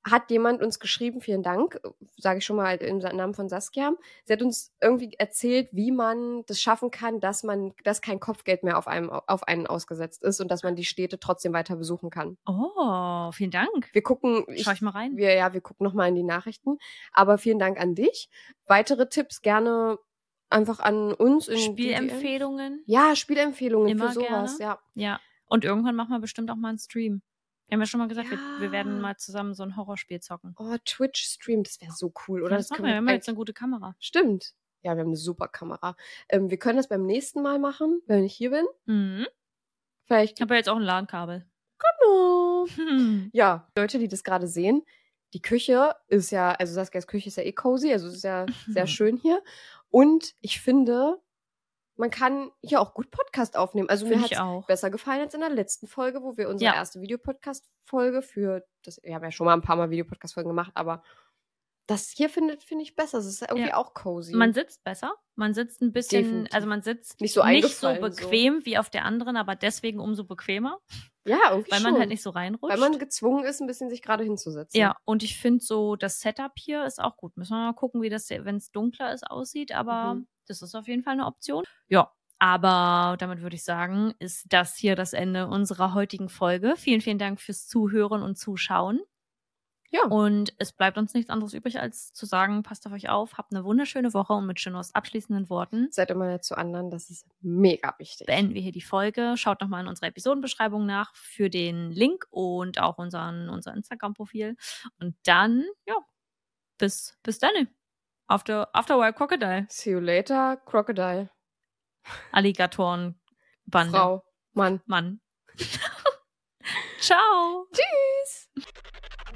Hat 0.08 0.30
jemand 0.30 0.62
uns 0.62 0.80
geschrieben, 0.80 1.20
vielen 1.20 1.42
Dank, 1.42 1.82
sage 2.16 2.38
ich 2.38 2.46
schon 2.46 2.58
mal 2.58 2.76
im 2.76 3.00
Namen 3.00 3.34
von 3.34 3.50
Saskia. 3.50 3.92
Sie 4.26 4.34
hat 4.34 4.44
uns 4.44 4.72
irgendwie 4.80 5.16
erzählt, 5.18 5.70
wie 5.72 5.92
man 5.92 6.44
das 6.46 6.62
schaffen 6.62 6.92
kann, 6.92 7.20
dass 7.20 7.42
man, 7.42 7.74
dass 7.84 8.02
kein 8.02 8.20
Kopfgeld 8.20 8.62
mehr 8.62 8.78
auf 8.78 8.88
einem, 8.88 9.10
auf 9.10 9.48
einen 9.48 9.66
ausgesetzt 9.66 10.22
ist 10.22 10.40
und 10.42 10.52
dass 10.52 10.62
man 10.62 10.76
die 10.76 10.86
Städte 10.86 11.20
trotzdem 11.20 11.54
weiter 11.54 11.76
besuchen 11.76 12.12
kann. 12.12 12.38
Oh, 12.46 13.32
vielen 13.32 13.50
Dank. 13.50 13.90
Wir 13.94 14.04
gucken, 14.04 14.46
Schau 14.58 14.74
ich 14.74 14.84
mal 14.84 14.92
rein. 14.92 15.18
wir, 15.18 15.34
ja, 15.34 15.54
wir 15.54 15.62
gucken 15.62 15.84
nochmal 15.84 16.10
in 16.10 16.16
die 16.16 16.22
Nachrichten. 16.22 16.78
Aber 17.12 17.40
vielen 17.40 17.58
Dank 17.58 17.80
an 17.80 17.96
dich. 17.96 18.30
Weitere 18.68 19.10
Tipps 19.10 19.42
gerne 19.42 19.98
einfach 20.50 20.80
an 20.80 21.14
uns 21.14 21.48
in 21.48 21.58
Spielempfehlungen. 21.58 22.84
Ja, 22.86 23.16
Spielempfehlungen 23.16 23.90
Immer 23.90 24.08
für 24.10 24.14
sowas, 24.14 24.58
gerne. 24.58 24.80
ja. 24.96 25.10
Ja. 25.12 25.20
Und 25.48 25.64
irgendwann 25.66 25.96
machen 25.96 26.10
wir 26.12 26.20
bestimmt 26.20 26.50
auch 26.52 26.56
mal 26.56 26.70
einen 26.70 26.80
Stream. 26.80 27.22
Wir 27.68 27.76
haben 27.76 27.82
ja 27.82 27.86
schon 27.88 28.00
mal 28.00 28.08
gesagt, 28.08 28.30
wir, 28.30 28.40
wir 28.60 28.72
werden 28.72 28.96
Ja. 28.98 29.02
mal 29.02 29.18
zusammen 29.18 29.54
so 29.56 29.64
ein 29.64 29.76
Horrorspiel 29.76 30.20
zocken. 30.20 30.54
Oh, 30.58 30.76
Twitch-Stream, 30.86 31.64
das 31.64 31.82
wäre 31.82 31.92
so 31.92 32.14
cool, 32.28 32.44
oder? 32.44 32.58
das 32.58 32.70
machen 32.70 32.78
können 32.78 32.88
wir. 32.88 32.94
Wir 32.94 32.98
haben 32.98 33.10
jetzt 33.10 33.28
eine 33.28 33.36
gute 33.38 33.54
Kamera. 33.54 33.96
Stimmt. 34.00 34.54
Ja, 34.84 34.94
wir 34.96 35.02
haben 35.02 35.08
eine 35.10 35.16
super 35.18 35.48
Kamera. 35.48 35.96
Ähm, 36.30 36.52
wir 36.52 36.58
können 36.60 36.78
das 36.78 36.88
beim 36.88 37.06
nächsten 37.08 37.42
Mal 37.42 37.58
machen, 37.58 38.02
wenn 38.06 38.24
ich 38.24 38.36
hier 38.36 38.52
bin. 38.52 38.66
Mhm. 38.86 39.26
Vielleicht. 40.06 40.38
Ich 40.38 40.42
habe 40.42 40.54
ja 40.54 40.58
jetzt 40.60 40.70
auch 40.70 40.76
ein 40.76 40.84
LAN-Kabel. 40.84 41.46
Genau. 41.80 42.68
Hm. 42.76 43.30
Ja, 43.34 43.68
Leute, 43.78 43.98
die 44.00 44.08
das 44.08 44.24
gerade 44.24 44.48
sehen, 44.48 44.84
die 45.34 45.42
Küche 45.42 45.96
ist 46.08 46.30
ja, 46.32 46.52
also 46.52 46.74
Saskias 46.74 47.08
Küche 47.08 47.28
ist 47.30 47.38
ja 47.38 47.44
eh 47.44 47.52
cozy, 47.52 47.92
also 47.92 48.08
es 48.08 48.16
ist 48.16 48.24
ja 48.24 48.46
sehr 48.68 48.88
schön 48.88 49.18
hier. 49.18 49.42
Und 49.90 50.34
ich 50.42 50.60
finde, 50.62 51.22
man 51.96 52.10
kann 52.10 52.52
hier 52.62 52.82
auch 52.82 52.94
gut 52.94 53.10
Podcast 53.12 53.56
aufnehmen. 53.56 53.88
Also 53.90 54.06
mir 54.06 54.20
Finde 54.20 54.30
hat 54.36 54.40
auch. 54.40 54.66
besser 54.68 54.90
gefallen 54.90 55.22
als 55.22 55.34
in 55.34 55.40
der 55.40 55.50
letzten 55.50 55.88
Folge, 55.88 56.22
wo 56.22 56.36
wir 56.38 56.50
unsere 56.50 56.72
Ja. 56.72 56.76
erste 56.76 57.00
Videopodcast-Folge 57.02 58.22
für, 58.22 58.66
das, 58.84 59.00
wir 59.04 59.16
haben 59.16 59.24
ja 59.24 59.32
schon 59.32 59.46
mal 59.46 59.54
ein 59.54 59.62
paar 59.62 59.78
Mal 59.78 59.90
Videopodcast-Folgen 59.90 60.50
gemacht, 60.50 60.72
aber 60.76 61.04
das 61.88 62.10
hier 62.10 62.30
finde 62.30 62.58
finde 62.66 62.84
ich 62.84 62.96
besser. 62.96 63.20
Es 63.20 63.26
ist 63.26 63.42
irgendwie 63.42 63.70
Ja. 63.70 63.78
auch 63.78 63.94
cozy. 63.94 64.36
Man 64.36 64.54
sitzt 64.54 64.84
besser. 64.84 65.14
Man 65.36 65.54
sitzt 65.54 65.82
ein 65.82 65.92
bisschen, 65.92 66.24
Definitiv. 66.24 66.54
also 66.56 66.68
man 66.68 66.82
sitzt 66.82 67.20
Nicht 67.22 67.34
so 67.34 67.44
nicht 67.46 67.76
so 67.78 67.88
eingefallen, 67.88 68.14
so. 68.14 68.22
bequem 68.24 68.66
wie 68.66 68.78
auf 68.78 68.90
der 68.90 69.06
anderen, 69.06 69.38
aber 69.38 69.56
deswegen 69.56 70.00
umso 70.00 70.24
bequemer, 70.24 70.80
ja, 71.26 71.38
irgendwie 71.52 71.72
weil 71.72 71.82
schon. 71.82 71.92
man 71.92 72.00
halt 72.00 72.10
nicht 72.10 72.22
so 72.24 72.30
reinrutscht. 72.30 72.72
Weil 72.74 72.80
man 72.90 72.98
gezwungen 73.00 73.44
ist, 73.46 73.60
ein 73.62 73.68
bisschen 73.68 73.90
sich 73.90 74.02
gerade 74.02 74.24
hinzusetzen. 74.24 74.80
ja, 74.80 74.96
und 75.06 75.24
ich 75.24 75.38
finde 75.38 75.64
so, 75.64 75.96
das 75.96 76.22
Setup 76.22 76.54
hier 76.58 76.86
ist 76.86 77.02
auch 77.02 77.18
gut. 77.18 77.36
Müssen 77.38 77.54
wir 77.54 77.66
mal 77.66 77.74
gucken, 77.74 78.02
wie 78.02 78.10
das, 78.10 78.30
wenn 78.30 78.56
es 78.56 78.72
dunkler 78.72 79.14
ist, 79.14 79.28
aussieht, 79.30 79.74
aber 79.74 80.16
Mhm. 80.16 80.28
das 80.48 80.62
ist 80.62 80.74
auf 80.74 80.88
jeden 80.88 81.04
Fall 81.04 81.14
eine 81.14 81.26
Option. 81.26 81.66
Ja, 81.90 82.12
aber 82.40 83.16
damit 83.20 83.42
würde 83.42 83.56
ich 83.58 83.64
sagen, 83.64 84.14
ist 84.20 84.46
das 84.50 84.76
hier 84.78 84.96
das 84.96 85.14
Ende 85.14 85.48
unserer 85.48 85.94
heutigen 85.94 86.30
Folge. 86.30 86.76
Vielen, 86.78 87.02
vielen 87.02 87.20
Dank 87.20 87.42
fürs 87.42 87.68
Zuhören 87.68 88.24
und 88.24 88.38
Zuschauen. 88.38 89.02
Ja. 89.92 90.06
Und 90.08 90.54
es 90.58 90.74
bleibt 90.74 90.98
uns 90.98 91.14
nichts 91.14 91.30
anderes 91.30 91.54
übrig, 91.54 91.80
als 91.80 92.12
zu 92.12 92.26
sagen, 92.26 92.64
passt 92.64 92.86
auf 92.88 92.94
euch 92.94 93.10
auf, 93.10 93.38
habt 93.38 93.54
eine 93.54 93.64
wunderschöne 93.64 94.14
Woche 94.14 94.34
und 94.34 94.46
mit 94.46 94.58
Chinos 94.58 94.94
abschließenden 94.94 95.50
Worten 95.50 95.88
Seid 95.92 96.12
immer 96.12 96.28
nett 96.28 96.44
zu 96.44 96.58
anderen, 96.58 96.90
das 96.90 97.10
ist 97.10 97.28
mega 97.42 97.94
wichtig. 97.98 98.28
beenden 98.28 98.54
wir 98.54 98.62
hier 98.62 98.72
die 98.72 98.82
Folge. 98.82 99.36
Schaut 99.38 99.62
nochmal 99.62 99.82
in 99.84 99.88
unserer 99.88 100.08
Episodenbeschreibung 100.08 100.86
nach 100.86 101.16
für 101.16 101.50
den 101.50 101.92
Link 101.92 102.26
und 102.30 102.80
auch 102.80 102.98
unseren, 102.98 103.50
unser 103.50 103.74
Instagram-Profil. 103.74 104.58
Und 105.00 105.16
dann, 105.24 105.64
ja, 105.86 105.96
bis, 106.78 107.18
bis 107.24 107.40
dann. 107.40 107.52
After, 108.28 108.70
after 108.74 108.98
Wild 108.98 109.16
Crocodile. 109.16 109.68
See 109.70 109.92
you 109.92 110.00
later, 110.00 110.58
Crocodile. 110.66 111.30
Alligatoren, 112.32 113.20
Bande. 113.66 113.98
Frau, 113.98 114.24
Mann. 114.54 114.82
Mann. 114.86 115.22
Ciao. 117.00 117.68
Tschüss. 117.72 118.50